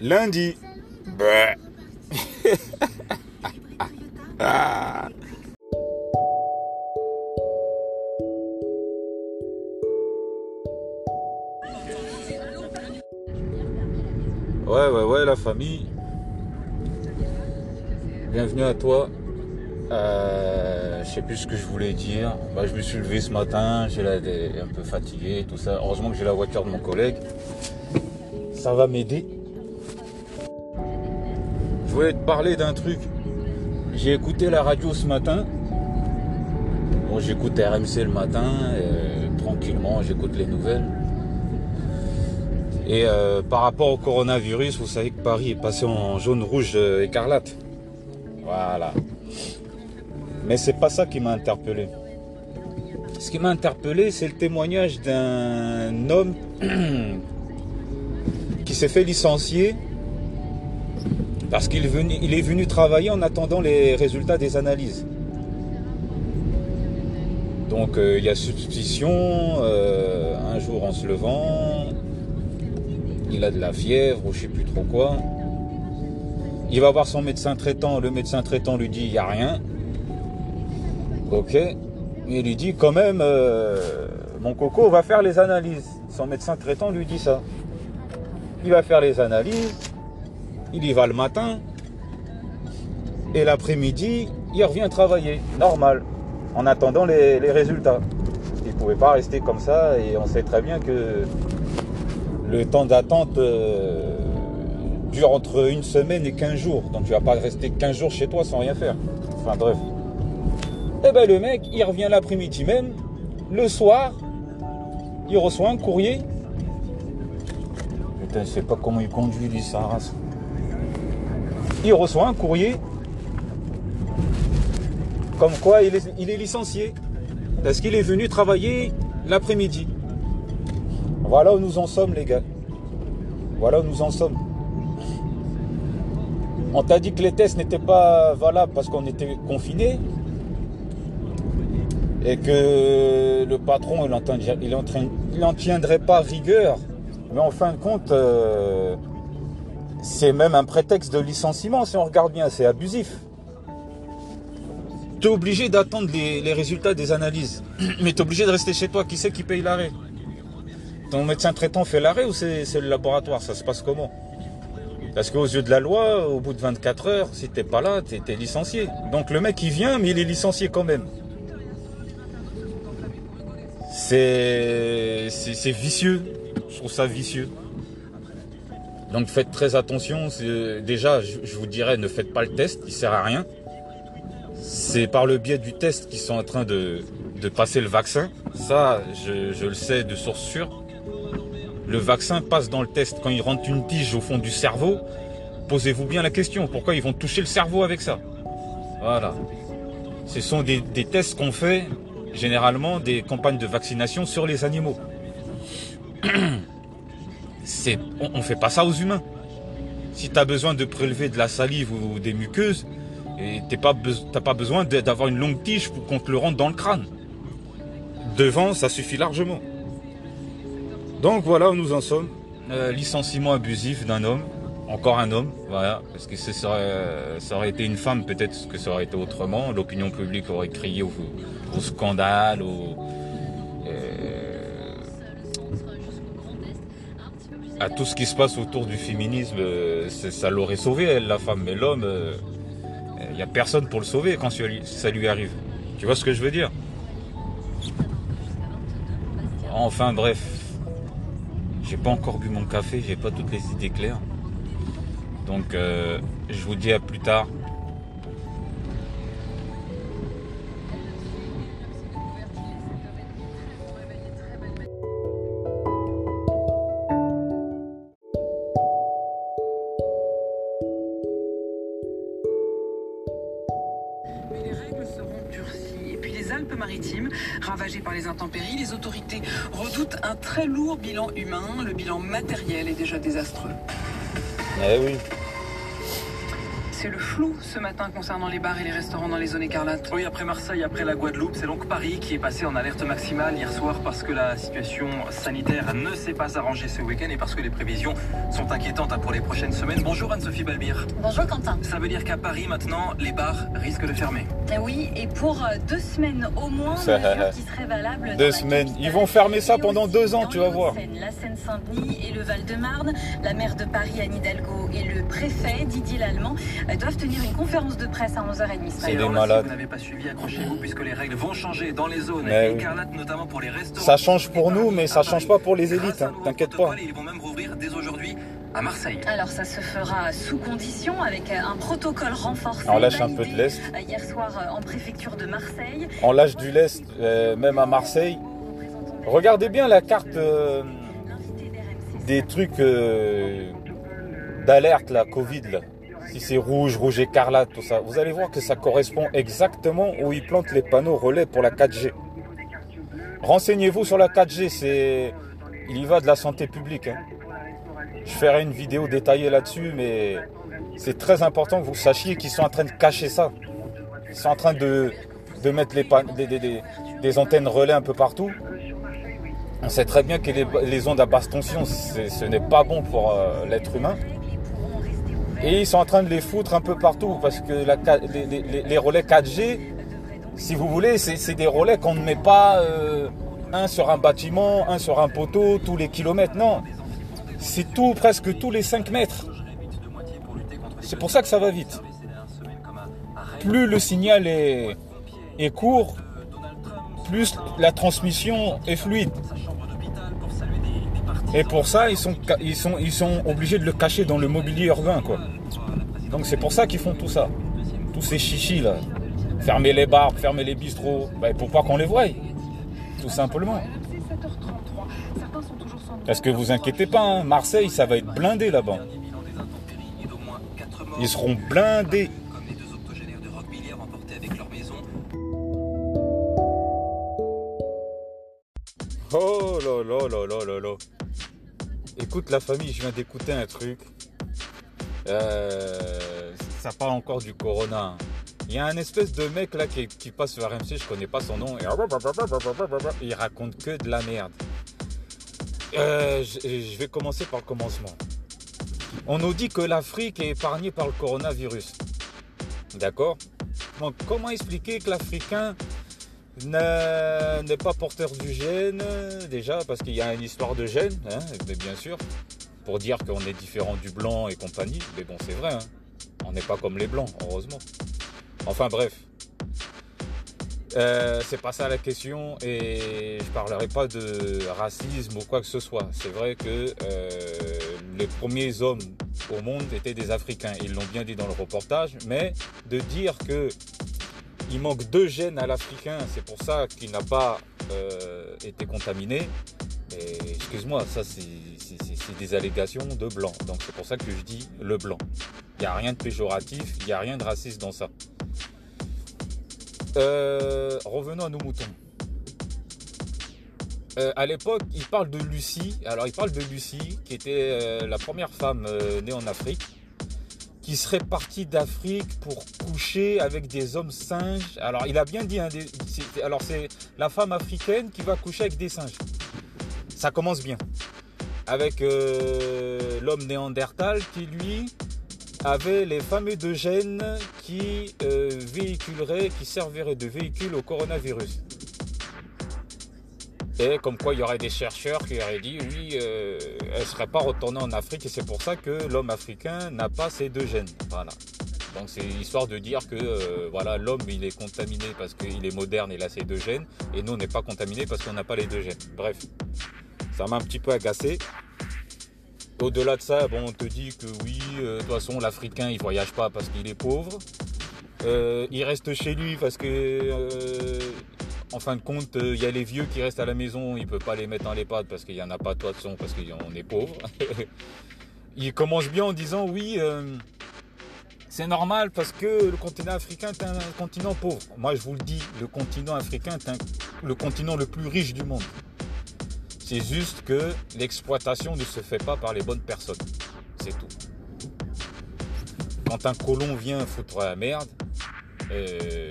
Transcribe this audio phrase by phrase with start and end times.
[0.00, 0.56] Lundi.
[4.40, 5.08] Ah.
[14.66, 15.86] Ouais, ouais, ouais, la famille.
[18.32, 19.08] Bienvenue à toi.
[19.90, 22.36] Euh, je sais plus ce que je voulais dire.
[22.54, 24.20] Bah, je me suis levé ce matin, j'ai l'air
[24.62, 25.74] un peu fatigué, tout ça.
[25.82, 27.16] Heureusement que j'ai la voiture de mon collègue.
[28.54, 29.26] Ça va m'aider.
[31.86, 32.98] Je voulais te parler d'un truc.
[33.94, 35.44] J'ai écouté la radio ce matin.
[37.10, 40.84] Bon, j'écoute RMC le matin, euh, tranquillement, j'écoute les nouvelles.
[42.86, 46.76] Et euh, par rapport au coronavirus, vous savez que Paris est passé en jaune, rouge,
[46.76, 47.54] écarlate.
[48.42, 48.92] Voilà.
[50.46, 51.88] Mais c'est pas ça qui m'a interpellé.
[53.18, 56.34] Ce qui m'a interpellé, c'est le témoignage d'un homme
[58.64, 59.74] qui s'est fait licencier
[61.50, 65.06] parce qu'il est, venu, travailler en attendant les résultats des analyses.
[67.70, 69.10] Donc euh, il y a substitution,
[69.60, 71.86] euh, un jour en se levant,
[73.30, 75.16] il a de la fièvre ou je sais plus trop quoi.
[76.70, 79.60] Il va voir son médecin traitant, le médecin traitant lui dit il n'y a rien.
[81.30, 81.56] Ok.
[82.26, 84.06] Il lui dit quand même, euh,
[84.40, 85.88] mon coco va faire les analyses.
[86.08, 87.40] Son médecin traitant lui dit ça.
[88.64, 89.74] Il va faire les analyses,
[90.72, 91.58] il y va le matin,
[93.34, 96.02] et l'après-midi, il revient travailler, normal,
[96.54, 98.00] en attendant les, résultats.
[98.64, 101.24] Il ne pouvait pas rester comme ça, et on sait très bien que
[102.48, 104.16] le temps d'attente euh,
[105.12, 106.84] dure entre une semaine et 15 jours.
[106.92, 108.94] Donc tu vas pas rester 15 jours chez toi sans rien faire.
[109.38, 109.76] Enfin bref.
[111.06, 112.92] Et ben le mec, il revient l'après-midi même,
[113.52, 114.12] le soir,
[115.28, 116.20] il reçoit un courrier.
[118.20, 120.14] Putain, je sais pas comment il conduit lui, sa race.
[121.84, 122.76] Il reçoit un courrier
[125.38, 126.94] comme quoi il est, il est licencié.
[127.62, 128.92] Parce qu'il est venu travailler
[129.26, 129.86] l'après-midi.
[131.22, 132.42] Voilà où nous en sommes, les gars.
[133.58, 134.36] Voilà où nous en sommes.
[136.72, 139.98] On t'a dit que les tests n'étaient pas valables parce qu'on était confinés.
[142.24, 146.78] Et que le patron, il n'en tiendrait pas rigueur.
[147.32, 148.96] Mais en fin de compte, euh,
[150.02, 152.48] c'est même un prétexte de licenciement si on regarde bien.
[152.48, 153.12] C'est abusif.
[155.20, 157.62] Tu es obligé d'attendre les, résultats des analyses.
[158.02, 159.04] Mais tu es obligé de rester chez toi.
[159.04, 159.90] Qui c'est qui paye l'arrêt?
[161.10, 163.42] Ton médecin traitant fait l'arrêt ou c'est le laboratoire?
[163.42, 164.10] Ça se passe comment?
[165.14, 168.02] Parce qu'aux yeux de la loi, au bout de 24 heures, si t'es pas là,
[168.02, 168.88] t'es es licencié.
[169.12, 171.04] Donc le mec il vient, mais il est licencié quand même.
[174.08, 176.22] C'est vicieux.
[176.70, 177.48] Je trouve ça vicieux.
[179.12, 180.28] Donc faites très attention.
[180.82, 183.44] Déjà, je vous dirais, ne faites pas le test, il sert à rien.
[184.60, 187.02] C'est par le biais du test qu'ils sont en train de,
[187.54, 188.30] passer le vaccin.
[188.54, 190.84] Ça, je, je le sais de source sûre
[191.86, 194.98] le vaccin passe dans le test quand il rentre une tige au fond du cerveau.
[195.68, 198.18] Posez-vous bien la question, pourquoi ils vont toucher le cerveau avec ça?
[199.00, 199.34] Voilà.
[200.26, 201.84] Ce sont des, tests qu'on fait
[202.34, 204.98] généralement des campagnes de vaccination sur les animaux.
[207.64, 209.22] C'est, on ne fait pas ça aux humains.
[210.12, 212.86] Si tu as besoin de prélever de la salive ou des muqueuses,
[213.38, 216.74] tu n'as pas besoin d'avoir une longue tige pour qu'on te le rentre dans le
[216.74, 217.06] crâne.
[218.36, 219.60] Devant, ça suffit largement.
[221.22, 222.28] Donc voilà où nous en sommes.
[222.70, 224.42] Euh, licenciement abusif d'un homme.
[224.88, 226.02] Encore un homme, voilà.
[226.12, 229.72] Parce que ce ça aurait été une femme, peut-être que ça aurait été autrement.
[229.72, 231.10] L'opinion publique aurait crié au,
[231.80, 232.94] scandale, euh,
[237.80, 239.56] à tout ce qui se passe autour du féminisme.
[239.58, 241.62] Euh, ça l'aurait sauvé, elle, la femme.
[241.64, 242.06] Mais l'homme,
[243.30, 245.50] il n'y a personne pour le sauver quand ça lui arrive.
[245.98, 246.70] Tu vois ce que je veux dire?
[249.76, 250.40] Enfin bref,
[251.82, 254.20] j'ai pas encore bu mon café, j'ai pas toutes les idées claires.
[255.46, 256.18] Donc euh,
[256.48, 257.46] je vous dis à plus tard.
[276.54, 277.28] Alpes-Maritimes.
[277.60, 279.42] Ravagées par les intempéries, les autorités
[279.72, 281.82] redoutent un très lourd bilan humain.
[281.84, 283.70] Le bilan matériel est déjà désastreux.
[284.82, 285.43] Eh oui.
[287.04, 290.08] C'est le flou ce matin concernant les bars et les restaurants dans les zones écarlates.
[290.14, 293.56] Oui, après Marseille, après la Guadeloupe, c'est donc Paris qui est passé en alerte maximale
[293.58, 297.54] hier soir parce que la situation sanitaire ne s'est pas arrangée ce week-end et parce
[297.54, 298.14] que les prévisions
[298.50, 300.00] sont inquiétantes pour les prochaines semaines.
[300.02, 301.06] Bonjour Anne-Sophie Balbir.
[301.20, 301.78] Bonjour Quentin.
[301.82, 304.46] Ça veut dire qu'à Paris maintenant, les bars risquent de fermer.
[304.74, 307.18] Eh oui, et pour euh, deux semaines au moins, Ça-
[307.54, 308.34] qui serait valable.
[308.38, 308.88] Deux semaines.
[308.98, 310.94] Ils vont fermer ça pendant deux ans, tu vas voir.
[311.20, 313.12] La Seine-Saint-Denis et le Val-de-Marne.
[313.42, 316.56] La maire de Paris, Anne Hidalgo, et le préfet, Didier Lallemand,
[316.94, 319.62] euh, doivent tenir une conférence de presse à 11h30 ce C'est Et des malades.
[319.64, 322.68] Si vous n'avez pas suivi, accrochez-vous puisque les règles vont changer dans les zones Mais
[322.70, 322.74] oui.
[322.80, 324.04] écarlates, notamment pour les restaurants.
[324.04, 326.76] Ça change pour nous, mais ça change pas pour les élites, hein, t'inquiète pas.
[326.76, 328.36] protocole, Ils vont même rouvrir dès aujourd'hui
[328.74, 329.20] à Marseille.
[329.26, 332.88] Alors ça se fera sous condition avec euh, un protocole renforcé.
[332.88, 333.80] On lâche un peu de l'Est.
[333.94, 336.08] euh, Hier soir euh, en préfecture de Marseille.
[336.22, 338.38] On lâche du lest, euh, même à Marseille.
[339.26, 340.82] Regardez bien la carte euh,
[342.26, 343.70] des trucs euh,
[344.66, 345.80] d'alerte, la Covid, là.
[346.34, 348.00] Si c'est rouge, rouge écarlate, tout ça.
[348.00, 351.70] Vous allez voir que ça correspond exactement où ils plantent les panneaux relais pour la
[351.70, 352.10] 4G.
[353.40, 355.32] Renseignez-vous sur la 4G, c'est...
[355.88, 357.06] Il y va de la santé publique.
[357.06, 357.18] hein.
[358.24, 360.38] Je ferai une vidéo détaillée là-dessus, mais
[360.96, 363.52] c'est très important que vous sachiez qu'ils sont en train de cacher ça.
[364.28, 365.12] Ils sont en train de,
[365.72, 368.50] mettre les pan- des, antennes relais un peu partout.
[369.84, 373.30] On sait très bien que les, ondes à basse tension, ce n'est pas bon pour
[373.30, 374.16] euh, l'être humain.
[375.62, 379.22] Et ils sont en train de les foutre un peu partout parce que les, relais
[379.22, 379.80] 4G,
[380.56, 383.28] si vous voulez, c'est des relais qu'on ne met pas euh,
[383.72, 386.56] un sur un bâtiment, un sur un poteau, tous les kilomètres.
[386.56, 386.82] Non,
[387.58, 389.46] c'est tout, presque tous les 5 mètres.
[391.00, 392.00] C'est pour ça que ça va vite.
[393.60, 394.96] Plus le signal est
[395.74, 396.16] court,
[397.24, 399.30] plus la transmission est fluide.
[401.54, 404.48] Et pour ça, ils sont, ils sont, ils sont obligés de le cacher dans le
[404.48, 405.38] mobilier urbain, quoi.
[406.30, 407.48] Donc c'est pour ça qu'ils font tout ça.
[408.12, 408.96] Tous ces chichis là.
[409.60, 412.24] Fermer les bars, fermer les bistrots, bah, pour pas qu'on les voie.
[413.22, 413.80] Tout simplement.
[416.26, 418.98] Parce que vous inquiétez pas, hein, Marseille, ça va être blindé là-bas.
[421.20, 422.30] Ils seront blindés.
[429.32, 431.23] Oh là là là là là là.
[432.24, 433.98] Écoute la famille, je viens d'écouter un truc.
[435.28, 438.16] Euh, ça parle encore du corona.
[438.66, 441.40] Il y a un espèce de mec là qui, passe sur RMC, je connais pas
[441.40, 441.76] son nom.
[441.78, 441.84] Et
[443.20, 444.52] il raconte que de la merde.
[445.98, 448.16] Euh, je, vais commencer par le commencement.
[449.26, 451.92] On nous dit que l'Afrique est épargnée par le coronavirus.
[452.94, 453.36] D'accord?
[454.00, 455.76] Donc comment expliquer que l'Africain
[456.66, 459.02] n'est pas porteur du gène,
[459.50, 462.16] déjà, parce qu'il y a une histoire de gène, hein, mais bien sûr,
[462.84, 465.78] pour dire qu'on est différent du blanc et compagnie, mais bon, c'est vrai, hein.
[466.44, 467.78] on n'est pas comme les blancs, heureusement.
[468.66, 469.12] Enfin bref,
[470.96, 475.66] Euh, c'est pas ça la question, et je parlerai pas de racisme ou quoi que
[475.66, 476.08] ce soit.
[476.12, 477.28] C'est vrai que euh,
[478.16, 479.00] les premiers hommes
[479.50, 482.52] au monde étaient des Africains, ils l'ont bien dit dans le reportage, mais
[482.88, 483.68] de dire que
[484.70, 487.58] il manque deux gènes à l'Africain, c'est pour ça qu'il n'a pas
[487.90, 489.48] euh, été contaminé.
[490.46, 491.42] Excuse-moi, ça c'est
[492.38, 493.52] des allégations de blanc.
[493.66, 495.18] Donc c'est pour ça que je dis le blanc.
[495.78, 498.08] Il n'y a rien de péjoratif, il n'y a rien de raciste dans ça.
[500.16, 501.84] Euh, revenons à nos moutons.
[504.18, 505.98] Euh, à l'époque, il parle de Lucie.
[506.06, 508.86] Alors, il parle de Lucie, qui était la première femme
[509.24, 509.82] née en Afrique,
[510.84, 514.78] qui serait partie d'Afrique pour coucher avec des hommes singes.
[514.80, 515.58] Alors, il a bien dit.
[515.58, 519.16] hein, des- c'est- alors, c'est la femme africaine qui va coucher avec des singes.
[520.14, 520.76] Ça commence bien.
[521.66, 524.92] Avec euh, l'homme néandertal qui, lui,
[525.64, 527.24] avait les fameux deux gènes
[527.62, 531.60] qui euh, véhiculeraient, qui serviraient de véhicule au coronavirus.
[533.78, 536.58] Et comme quoi il y aurait des chercheurs qui auraient dit oui, euh,
[536.92, 540.08] elle ne serait pas retournée en Afrique et c'est pour ça que l'homme africain n'a
[540.08, 540.88] pas ces deux gènes.
[541.10, 541.32] Voilà.
[541.94, 545.74] Donc c'est histoire de dire que euh, voilà l'homme il est contaminé parce qu'il est
[545.74, 548.32] moderne et il a ces deux gènes et nous on n'est pas contaminé parce qu'on
[548.32, 548.98] n'a pas les deux gènes.
[549.16, 549.38] Bref,
[550.36, 551.38] ça m'a un petit peu agacé.
[552.80, 556.00] Au-delà de ça, bon, on te dit que oui, euh, de toute façon l'Africain il
[556.00, 557.38] voyage pas parce qu'il est pauvre.
[558.24, 560.98] Euh, il reste chez lui parce que euh,
[561.74, 563.96] en fin de compte, euh, il y a les vieux qui restent à la maison,
[563.96, 565.82] il peut pas les mettre dans les pattes parce qu'il y en a pas de
[565.82, 567.16] façon parce qu'on est pauvre.
[568.56, 570.36] il commence bien en disant oui, euh,
[571.48, 574.60] c'est normal parce que le continent africain est un continent pauvre.
[574.78, 576.70] Moi je vous le dis, le continent africain est
[577.24, 578.62] le continent le plus riche du monde.
[579.80, 583.16] C'est juste que l'exploitation ne se fait pas par les bonnes personnes.
[583.82, 584.06] C'est tout.
[586.08, 587.88] quand un colon vient foutre la merde,
[588.70, 589.28] euh,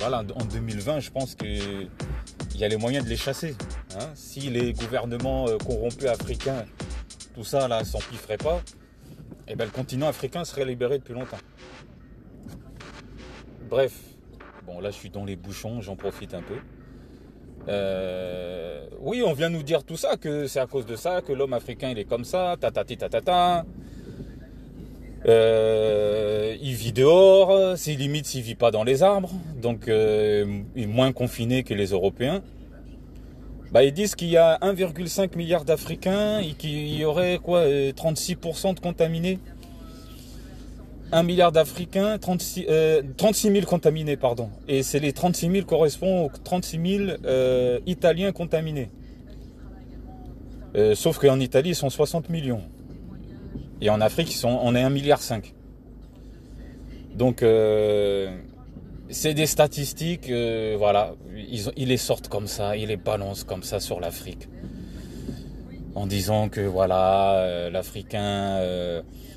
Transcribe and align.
voilà, 0.00 0.22
en 0.34 0.44
2020, 0.44 1.00
je 1.00 1.10
pense 1.10 1.34
qu'il 1.34 1.88
y 2.56 2.64
a 2.64 2.68
les 2.68 2.76
moyens 2.76 3.04
de 3.04 3.10
les 3.10 3.16
chasser. 3.16 3.56
Hein. 3.98 4.10
Si 4.14 4.40
les 4.50 4.72
gouvernements 4.72 5.48
euh, 5.48 5.56
corrompus 5.58 6.08
africains, 6.08 6.64
tout 7.34 7.44
ça 7.44 7.68
là, 7.68 7.84
s'empifferaient 7.84 8.36
pas, 8.36 8.60
eh 9.48 9.56
ben, 9.56 9.64
le 9.64 9.70
continent 9.70 10.08
africain 10.08 10.44
serait 10.44 10.64
libéré 10.64 10.98
depuis 10.98 11.14
longtemps. 11.14 11.38
Bref, 13.68 13.98
bon 14.66 14.80
là 14.80 14.90
je 14.90 14.96
suis 14.96 15.10
dans 15.10 15.24
les 15.24 15.36
bouchons, 15.36 15.80
j'en 15.80 15.96
profite 15.96 16.34
un 16.34 16.42
peu. 16.42 16.56
Euh, 17.68 18.86
oui, 19.00 19.22
on 19.26 19.32
vient 19.32 19.48
nous 19.48 19.62
dire 19.62 19.84
tout 19.84 19.96
ça, 19.96 20.16
que 20.16 20.46
c'est 20.46 20.60
à 20.60 20.66
cause 20.66 20.86
de 20.86 20.96
ça, 20.96 21.22
que 21.22 21.32
l'homme 21.32 21.54
africain 21.54 21.90
il 21.90 21.98
est 21.98 22.04
comme 22.04 22.24
ça, 22.24 22.56
ta 22.60 22.70
ta 22.70 22.84
ta 22.84 23.08
ta 23.08 23.20
ta. 23.20 23.64
Euh, 25.26 26.56
il 26.60 26.74
vit 26.74 26.92
dehors, 26.92 27.78
c'est 27.78 27.94
limite 27.94 28.26
s'il 28.26 28.42
vit 28.42 28.54
pas 28.54 28.70
dans 28.70 28.84
les 28.84 29.02
arbres, 29.02 29.30
donc 29.60 29.88
euh, 29.88 30.60
il 30.76 30.82
est 30.82 30.86
moins 30.86 31.12
confiné 31.12 31.62
que 31.62 31.72
les 31.72 31.86
Européens. 31.86 32.42
Bah, 33.72 33.82
ils 33.82 33.92
disent 33.92 34.14
qu'il 34.14 34.28
y 34.28 34.36
a 34.36 34.58
1,5 34.58 35.36
milliard 35.36 35.64
d'Africains 35.64 36.38
et 36.38 36.52
qu'il 36.52 36.94
y 36.94 37.04
aurait 37.04 37.38
quoi 37.42 37.64
36% 37.66 38.74
de 38.74 38.80
contaminés. 38.80 39.38
1 41.10 41.22
milliard 41.22 41.52
d'Africains, 41.52 42.18
36, 42.18 42.66
36 43.16 43.52
000 43.52 43.66
contaminés, 43.66 44.16
pardon. 44.16 44.50
Et 44.68 44.82
c'est 44.82 44.98
les 44.98 45.12
36 45.12 45.50
000 45.50 45.66
correspondent 45.66 46.26
aux 46.26 46.38
36 46.42 46.98
000 46.98 47.10
euh, 47.24 47.80
Italiens 47.86 48.32
contaminés. 48.32 48.90
Euh, 50.76 50.94
sauf 50.94 51.18
qu'en 51.18 51.38
Italie, 51.38 51.70
ils 51.70 51.76
sont 51.76 51.90
60 51.90 52.30
millions. 52.30 52.62
Et 53.84 53.90
en 53.90 54.00
Afrique, 54.00 54.34
ils 54.34 54.46
on 54.46 54.74
est 54.74 54.80
1 54.80 54.88
milliard 54.88 55.20
5. 55.20 55.52
Donc, 57.14 57.42
euh, 57.42 58.34
c'est 59.10 59.34
des 59.34 59.44
statistiques, 59.44 60.30
euh, 60.30 60.74
voilà. 60.78 61.12
Ils, 61.36 61.88
les 61.88 61.98
sortent 61.98 62.28
comme 62.28 62.46
ça, 62.46 62.78
ils 62.78 62.88
les 62.88 62.96
balancent 62.96 63.44
comme 63.44 63.62
ça 63.62 63.80
sur 63.80 64.00
l'Afrique. 64.00 64.48
En 65.94 66.06
disant 66.06 66.48
que, 66.48 66.62
voilà, 66.62 67.34
euh, 67.34 67.70
l'Africain 67.70 68.58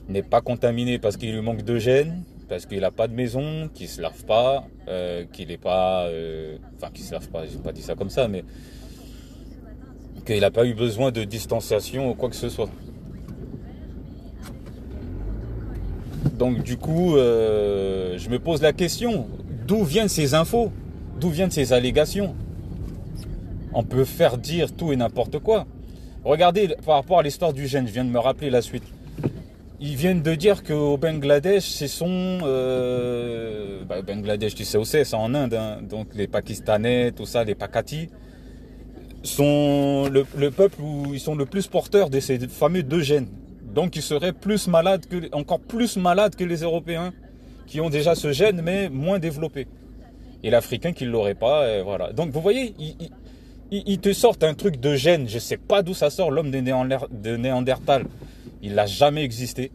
n'est 0.07 0.23
pas 0.23 0.39
contaminé 0.39 0.97
parce 0.97 1.17
qu'il 1.17 1.33
lui 1.33 1.41
manque 1.41 1.63
de 1.63 1.77
gènes, 1.77 2.23
parce 2.47 2.65
qu'il 2.65 2.79
n'a 2.79 2.91
pas 2.91 3.09
de 3.09 3.13
maison, 3.13 3.69
qu'il 3.73 3.89
se 3.89 3.99
lave 3.99 4.23
pas, 4.23 4.65
qu'il 5.33 5.49
n'est 5.49 5.57
pas, 5.57 6.09
enfin 6.77 6.89
qu'il 6.93 7.03
se 7.03 7.11
lave 7.11 7.27
pas, 7.27 7.45
j'ai 7.45 7.57
pas 7.57 7.73
dit 7.73 7.81
ça 7.81 7.95
comme 7.95 8.09
ça, 8.09 8.29
mais 8.29 8.45
qu'il 10.25 10.39
n'a 10.39 10.51
pas 10.51 10.65
eu 10.65 10.73
besoin 10.73 11.11
de 11.11 11.25
distanciation 11.25 12.09
ou 12.09 12.15
quoi 12.15 12.29
que 12.29 12.35
ce 12.37 12.47
soit. 12.47 12.69
Donc 16.37 16.61
du 16.61 16.77
coup, 16.77 17.15
euh, 17.15 18.17
je 18.17 18.29
me 18.29 18.37
pose 18.37 18.61
la 18.61 18.73
question, 18.73 19.27
d'où 19.65 19.83
viennent 19.83 20.09
ces 20.09 20.33
infos? 20.33 20.71
D'où 21.19 21.29
viennent 21.29 21.51
ces 21.51 21.73
allégations? 21.73 22.35
On 23.73 23.83
peut 23.83 24.05
faire 24.05 24.37
dire 24.37 24.71
tout 24.75 24.93
et 24.93 24.95
n'importe 24.95 25.39
quoi. 25.39 25.65
Regardez 26.23 26.75
par 26.85 26.95
rapport 26.95 27.19
à 27.19 27.23
l'histoire 27.23 27.53
du 27.53 27.67
gène, 27.67 27.87
je 27.87 27.93
viens 27.93 28.05
de 28.05 28.09
me 28.09 28.19
rappeler 28.19 28.49
la 28.49 28.61
suite. 28.61 28.83
Ils 29.79 29.95
viennent 29.95 30.23
de 30.23 30.35
dire 30.35 30.63
qu'au 30.63 30.97
Bangladesh, 30.97 31.63
c'est 31.63 31.87
son... 31.87 32.39
Euh, 32.43 33.83
bah, 33.85 34.01
Bangladesh, 34.01 34.55
tu 34.55 34.65
sais 34.65 34.77
où 34.77 34.85
c'est, 34.85 35.03
c'est 35.03 35.15
en 35.15 35.33
Inde. 35.33 35.53
Hein, 35.53 35.79
donc 35.87 36.07
les 36.15 36.27
Pakistanais, 36.27 37.11
tout 37.11 37.27
ça, 37.27 37.43
les 37.43 37.53
Pakati, 37.53 38.09
sont 39.21 40.09
le, 40.11 40.25
le, 40.35 40.51
peuple 40.51 40.81
où 40.81 41.13
ils 41.13 41.19
sont 41.19 41.35
le 41.35 41.45
plus 41.45 41.67
porteurs 41.67 42.09
de 42.09 42.19
ces 42.19 42.39
fameux 42.47 42.81
deux 42.81 43.01
gènes. 43.01 43.27
Donc 43.73 43.95
ils 43.95 44.01
seraient 44.01 44.33
plus 44.33 44.67
malades 44.67 45.05
que, 45.05 45.33
encore 45.35 45.59
plus 45.59 45.97
malades 45.97 46.35
que 46.35 46.43
les 46.43 46.61
Européens, 46.61 47.13
qui 47.67 47.81
ont 47.81 47.89
déjà 47.89 48.15
ce 48.15 48.31
gène, 48.31 48.61
mais 48.61 48.89
moins 48.89 49.19
développé. 49.19 49.67
Et 50.43 50.49
l'Africain 50.49 50.93
qui 50.93 51.05
ne 51.05 51.09
l'aurait 51.11 51.35
pas, 51.35 51.69
et 51.69 51.81
voilà. 51.81 52.13
Donc 52.13 52.31
vous 52.31 52.41
voyez, 52.41 52.73
ils, 53.71 53.99
te 53.99 54.13
sortent 54.13 54.43
un 54.43 54.53
truc 54.53 54.79
de 54.79 54.95
gène, 54.95 55.27
je 55.27 55.39
sais 55.39 55.57
pas 55.57 55.81
d'où 55.81 55.93
ça 55.93 56.09
sort, 56.09 56.31
l'homme 56.31 56.51
de, 56.51 56.59
de 56.59 57.37
Néandertal. 57.37 58.05
Il 58.61 58.75
n'a 58.75 58.85
jamais 58.85 59.23
existé. 59.23 59.71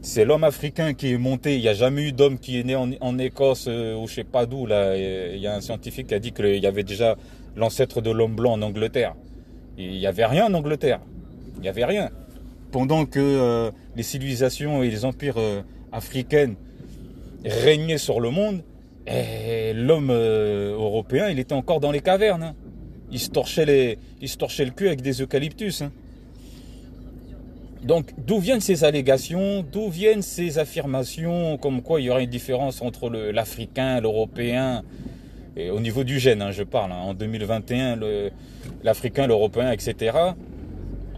C'est 0.00 0.24
l'homme 0.24 0.44
africain 0.44 0.94
qui 0.94 1.12
est 1.12 1.18
monté. 1.18 1.56
Il 1.56 1.60
n'y 1.60 1.68
a 1.68 1.74
jamais 1.74 2.08
eu 2.08 2.12
d'homme 2.12 2.38
qui 2.38 2.58
est 2.58 2.64
né 2.64 2.76
en, 2.76 2.90
en 3.00 3.18
Écosse 3.18 3.66
euh, 3.68 3.96
ou 3.96 4.06
je 4.06 4.14
sais 4.14 4.24
pas 4.24 4.46
d'où. 4.46 4.66
Là, 4.66 4.96
il 4.96 5.38
y 5.38 5.46
a 5.46 5.54
un 5.54 5.60
scientifique 5.60 6.08
qui 6.08 6.14
a 6.14 6.18
dit 6.18 6.32
qu'il 6.32 6.58
y 6.58 6.66
avait 6.66 6.82
déjà 6.82 7.16
l'ancêtre 7.56 8.00
de 8.00 8.10
l'homme 8.10 8.34
blanc 8.34 8.52
en 8.52 8.62
Angleterre. 8.62 9.14
Il 9.78 9.90
n'y 9.90 10.06
avait 10.06 10.26
rien 10.26 10.46
en 10.46 10.54
Angleterre. 10.54 11.00
Il 11.56 11.62
n'y 11.62 11.68
avait 11.68 11.84
rien. 11.84 12.10
Pendant 12.72 13.04
que 13.04 13.20
euh, 13.20 13.70
les 13.96 14.02
civilisations 14.02 14.82
et 14.82 14.88
les 14.88 15.04
empires 15.04 15.36
euh, 15.36 15.60
africains 15.92 16.54
régnaient 17.44 17.98
sur 17.98 18.18
le 18.18 18.30
monde, 18.30 18.62
l'homme 19.06 20.08
euh, 20.10 20.72
européen, 20.72 21.28
il 21.28 21.38
était 21.38 21.52
encore 21.52 21.80
dans 21.80 21.92
les 21.92 22.00
cavernes. 22.00 22.42
Hein. 22.42 22.54
Il, 23.10 23.18
se 23.18 23.28
torchait 23.28 23.98
il 24.22 24.28
se 24.28 24.38
torchait 24.38 24.64
le 24.64 24.70
cul 24.70 24.86
avec 24.86 25.02
des 25.02 25.20
eucalyptus. 25.20 25.82
Hein. 25.82 25.92
Donc, 27.84 28.14
d'où 28.16 28.38
viennent 28.38 28.62
ces 28.62 28.84
allégations 28.84 29.62
D'où 29.70 29.90
viennent 29.90 30.22
ces 30.22 30.58
affirmations 30.58 31.58
comme 31.58 31.82
quoi 31.82 32.00
il 32.00 32.04
y 32.04 32.10
aurait 32.10 32.24
une 32.24 32.30
différence 32.30 32.80
entre 32.80 33.10
l'Africain, 33.10 34.00
l'Européen 34.00 34.82
Au 35.58 35.80
niveau 35.80 36.04
du 36.04 36.18
gène, 36.18 36.40
hein, 36.40 36.52
je 36.52 36.62
parle. 36.62 36.92
En 36.92 37.12
2021, 37.12 37.98
l'Africain, 38.82 39.26
l'Européen, 39.26 39.72
etc. 39.72 40.32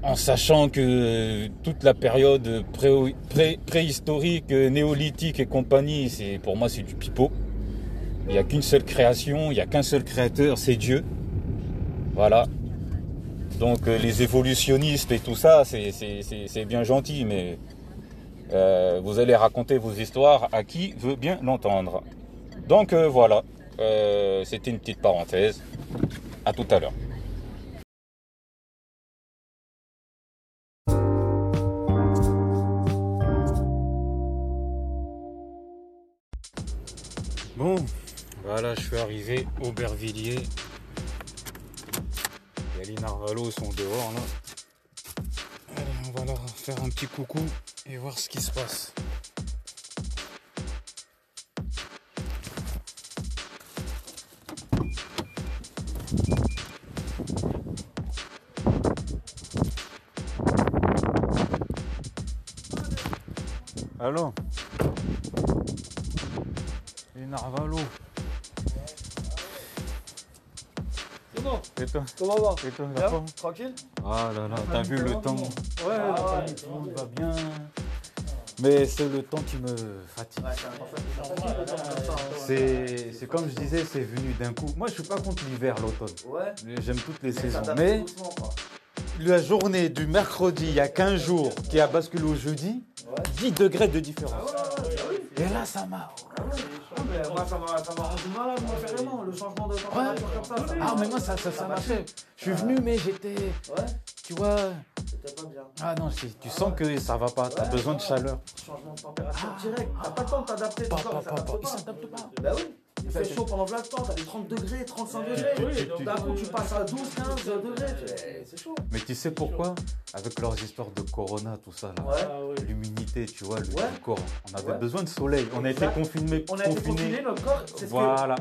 En 0.04 0.16
sachant 0.16 0.68
que 0.68 1.46
toute 1.62 1.82
la 1.82 1.94
période 1.94 2.62
pré, 2.75 2.90
pré, 3.30 3.58
préhistorique, 3.64 4.50
néolithique 4.50 5.40
et 5.40 5.46
compagnie, 5.46 6.11
c'est 6.11 6.38
pour 6.42 6.56
moi 6.56 6.68
c'est 6.68 6.82
du 6.82 6.94
pipeau. 6.94 7.30
Il 8.28 8.32
n'y 8.32 8.38
a 8.38 8.42
qu'une 8.42 8.62
seule 8.62 8.84
création, 8.84 9.50
il 9.50 9.54
n'y 9.54 9.61
a 9.61 9.66
qu'un 9.66 9.82
seul 9.82 10.04
créateur, 10.04 10.58
c'est 10.58 10.76
Dieu. 10.76 11.04
Voilà. 12.14 12.46
Donc 13.58 13.87
euh, 13.87 13.99
les 13.99 14.23
évolutionnistes 14.23 15.11
et 15.11 15.20
tout 15.20 15.37
ça, 15.37 15.64
c'est 15.64 16.64
bien 16.66 16.84
gentil, 16.84 17.25
mais 17.25 17.58
euh, 18.52 19.00
vous 19.02 19.18
allez 19.18 19.34
raconter 19.34 19.78
vos 19.78 19.92
histoires 19.92 20.49
à 20.52 20.64
qui 20.64 20.92
veut 20.99 21.16
bien 21.16 21.38
l'entendre. 21.42 22.02
Donc 22.68 22.92
euh, 22.92 23.08
voilà, 23.08 23.42
c'était 24.44 24.70
une 24.70 24.78
petite 24.78 25.00
parenthèse. 25.00 25.62
À 26.44 26.52
tout 26.52 26.66
à 26.70 26.78
l'heure. 26.78 26.92
Bon, 37.56 37.76
voilà, 38.42 38.75
je 38.75 38.80
suis 38.80 38.96
arrivé 38.99 39.46
au 39.62 39.70
Bervilliers. 39.70 40.42
Et 42.80 42.84
les 42.84 42.94
narvalos 42.94 43.52
sont 43.52 43.70
dehors 43.70 44.12
là. 44.12 44.20
Allez, 45.76 45.87
on 46.08 46.18
va 46.18 46.25
leur 46.25 46.50
faire 46.50 46.82
un 46.82 46.88
petit 46.88 47.06
coucou 47.06 47.38
et 47.87 47.96
voir 47.96 48.18
ce 48.18 48.28
qui 48.28 48.40
se 48.40 48.50
passe. 48.50 48.92
Allô? 64.00 64.34
Bon. 71.43 71.61
Et 71.81 71.87
toi 71.87 72.05
Comment 72.19 72.35
va 72.37 72.55
Et 72.67 72.71
toi, 72.71 72.87
Bien 72.87 73.03
la 73.03 73.09
forme 73.09 73.26
Tranquille 73.37 73.75
Ah 74.05 74.31
là 74.35 74.49
là, 74.49 74.55
t'as 74.71 74.83
vu 74.83 74.97
le 74.97 75.11
temps 75.12 75.37
Ouais, 75.37 75.97
Ah, 76.17 76.43
tout 76.47 76.64
le 76.67 76.73
monde 76.73 76.91
va 76.97 77.05
bien. 77.05 77.35
Mais 78.62 78.87
c'est 78.87 79.09
le 79.09 79.23
temps 79.23 79.43
qui 79.47 79.57
me 79.57 79.75
fatigue. 80.14 80.45
C'est 82.47 83.12
c'est 83.12 83.26
comme 83.26 83.49
je 83.49 83.55
disais, 83.61 83.85
c'est 83.85 84.00
venu 84.03 84.33
d'un 84.38 84.53
coup. 84.53 84.73
Moi, 84.76 84.87
je 84.88 84.95
suis 84.95 85.03
pas 85.03 85.17
contre 85.17 85.43
l'hiver, 85.50 85.75
l'automne. 85.83 86.14
Ouais. 86.29 86.55
J'aime 86.81 86.97
toutes 86.99 87.21
les 87.23 87.33
saisons. 87.33 87.62
Mais 87.76 88.05
la 89.19 89.43
journée 89.43 89.88
du 89.88 90.07
mercredi, 90.07 90.67
il 90.69 90.75
y 90.75 90.81
a 90.81 90.88
15 90.88 91.21
jours, 91.21 91.53
qui 91.69 91.81
a 91.81 91.88
basculé 91.88 92.23
au 92.25 92.37
jeudi, 92.37 92.83
Ouais. 93.07 93.23
10 93.38 93.53
degrés 93.53 93.88
de 93.88 94.00
différence. 94.00 94.53
Ah. 94.57 94.83
Et 95.37 95.53
là, 95.53 95.64
ça 95.67 95.85
m'a. 95.87 96.11
Ah 97.16 97.23
mais 97.23 97.28
moi, 97.35 97.44
ça 97.47 97.59
m'a 97.59 98.02
rendu 98.02 98.23
malade, 98.37 98.61
moi, 98.66 98.75
carrément, 98.87 99.23
le 99.23 99.33
changement 99.33 99.68
de 99.68 99.76
température 99.76 100.33
comme 100.35 100.44
ça. 100.44 100.56
ça 100.68 100.75
m'a- 100.75 100.87
Ah, 100.88 100.94
mais 100.99 101.09
moi, 101.09 101.21
ça, 101.21 101.37
ça, 101.37 101.52
ça 101.52 101.66
m'a 101.68 101.76
fait. 101.76 102.04
Je 102.37 102.42
suis 102.42 102.52
venu, 102.52 102.78
mais 102.83 102.99
j'étais. 102.99 103.35
Ouais, 103.35 103.85
Tu 104.25 104.33
vois. 104.35 104.56
c'était 105.09 105.33
pas 105.35 105.49
bien. 105.49 105.62
Ah 105.83 105.94
non, 105.99 106.09
tu 106.40 106.49
sens 106.50 106.73
que 106.76 106.99
ça 106.99 107.16
va 107.16 107.28
pas. 107.28 107.49
T'as 107.49 107.66
besoin 107.66 107.94
de 107.94 108.00
chaleur. 108.00 108.38
Changement 108.66 108.94
de 108.94 109.00
température 109.00 109.49
Ah. 109.56 109.61
direct. 109.62 109.90
T'as 110.02 110.11
pas 110.11 110.23
le 110.23 110.28
temps 110.28 110.40
de 110.40 110.47
t'adapter, 110.47 110.88
Pas, 110.88 110.97
pas, 110.97 111.21
pas. 111.21 111.44
Il 111.62 111.68
s'adapte 111.68 112.06
pas. 112.06 112.30
Bah 112.42 112.50
oui. 112.56 112.75
Il 113.06 113.11
fait 113.11 113.34
chaud 113.34 113.44
pendant 113.44 113.64
plein 113.66 113.80
de 113.80 113.87
temps, 113.87 114.02
t'as 114.02 114.14
des 114.14 114.23
30 114.23 114.49
degrés, 114.49 114.84
35 114.84 115.20
degrés. 115.28 115.88
D'un 116.04 116.14
coup, 116.14 116.34
tu 116.37 116.46
passes 116.46 116.73
à 116.73 116.84
12, 116.84 117.00
15 117.16 117.44
degrés. 117.44 117.87
c'est- 118.06 118.44
C'est 118.46 118.62
chaud. 118.62 118.75
Mais 118.92 118.99
tu 119.00 119.14
sais 119.14 119.30
pourquoi? 119.30 119.75
Avec 120.14 120.38
leurs 120.40 120.54
histoires 120.62 120.88
de 120.94 121.02
corona, 121.11 121.58
tout 121.62 121.73
ça, 121.73 121.92
là. 121.99 122.04
Ouais. 122.04 122.12
Ah. 122.23 122.62
L'humidité, 122.66 123.26
tu 123.26 123.44
vois, 123.44 123.58
le, 123.61 123.66
Ouais. 123.68 123.82
le 123.92 123.99
corps. 124.04 124.18
On 124.52 124.56
avait 124.58 124.73
Ouais. 124.73 124.78
besoin 124.78 125.02
de 125.02 125.08
soleil. 125.08 125.46
On 125.56 125.64
a 125.64 125.70
été 125.70 125.87
confinés. 125.88 126.44
On 126.50 126.58
a 126.58 126.66
été 126.66 126.80
confinés, 126.82 127.23
notre 127.23 127.42
corps, 127.42 127.62
c'est 127.75 127.87
ce 127.87 127.90
Voilà. 127.90 128.34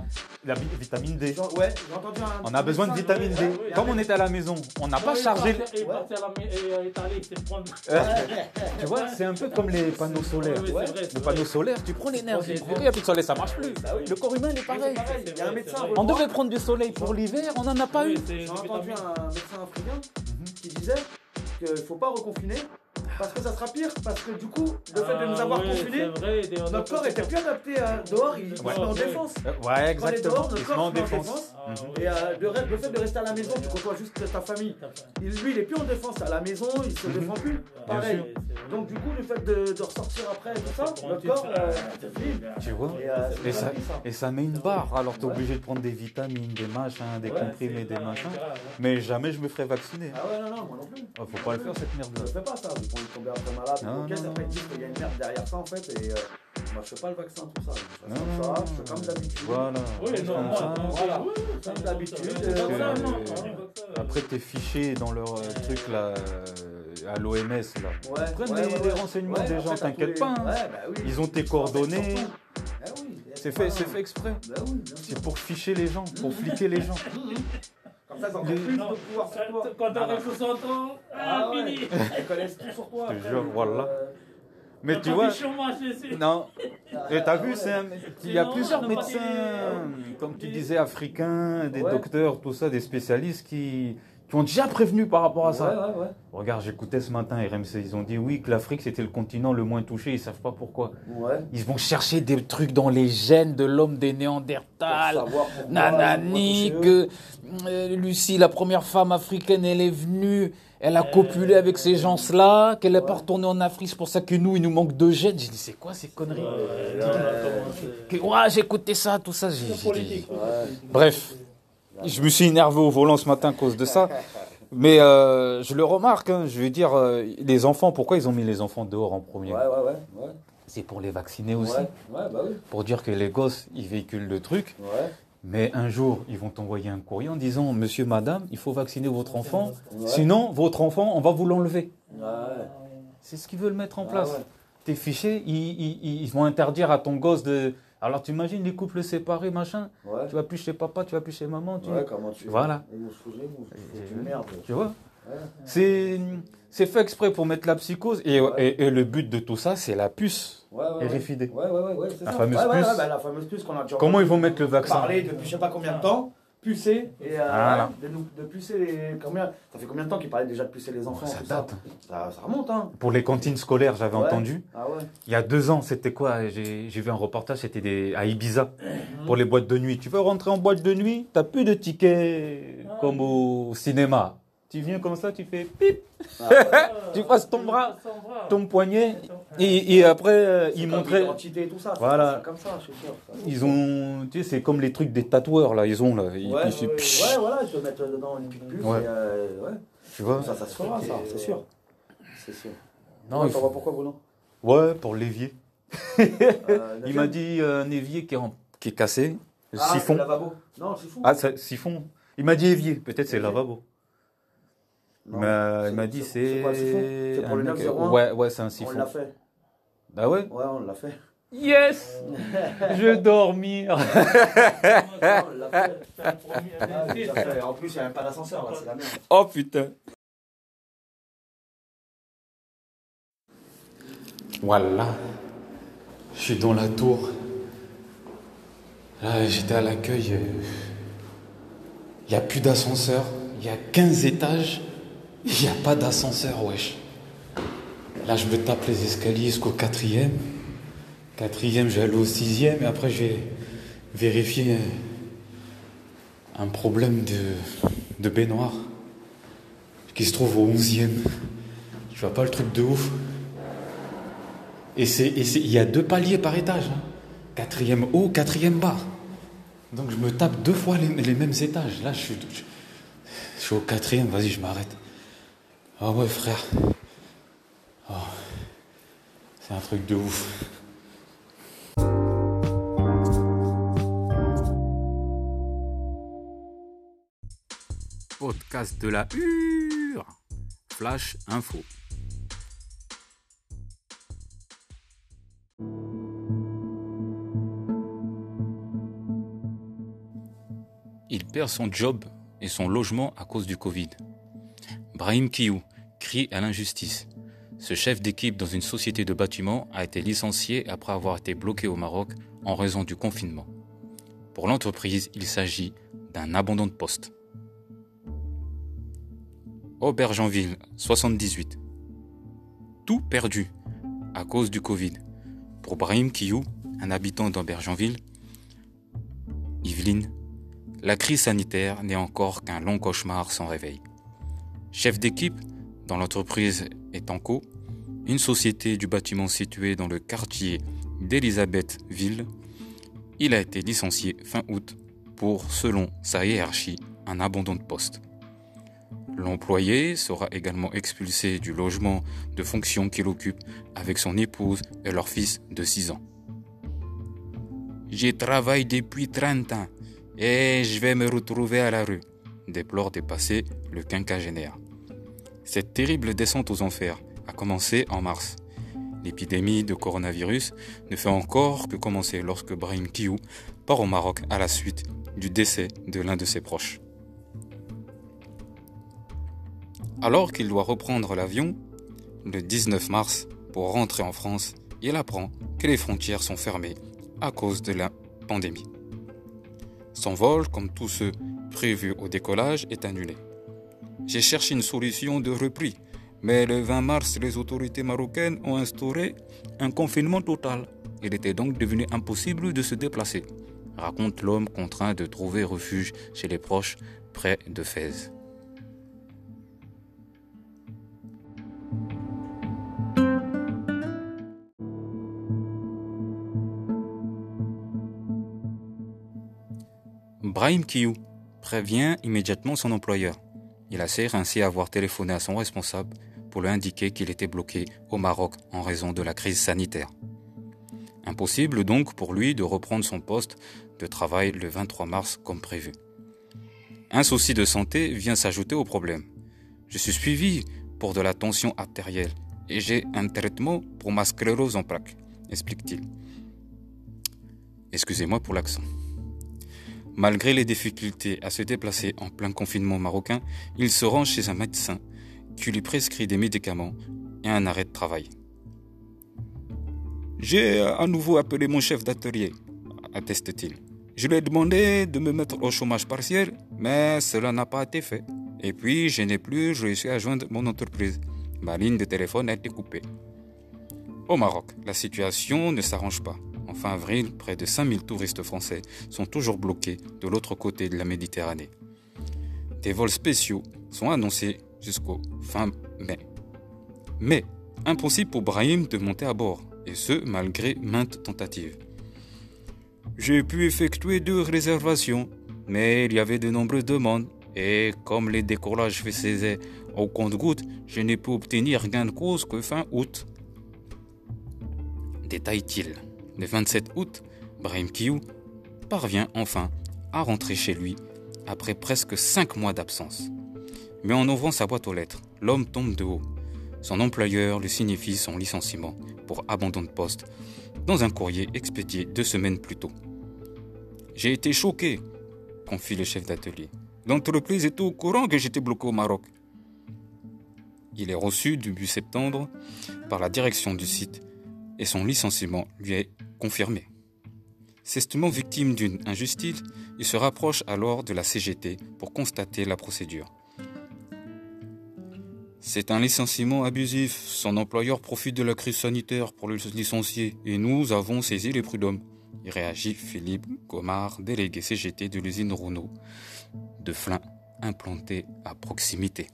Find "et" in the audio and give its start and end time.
32.01-32.07, 43.01-43.09, 44.05-44.11, 56.03-56.11, 87.09-87.23, 158.25-158.41, 158.57-158.83, 158.85-158.89, 167.21-167.39, 189.59-189.97, 189.97-190.03, 191.55-191.67, 199.03-199.05, 252.81-252.85, 264.95-265.03, 302.61-302.67, 355.05-355.11, 360.37-360.83, 442.69-442.79, 457.43-457.49, 468.61-468.71, 489.85-489.93, 497.55-497.91, 534.79-534.85, 550.45-550.57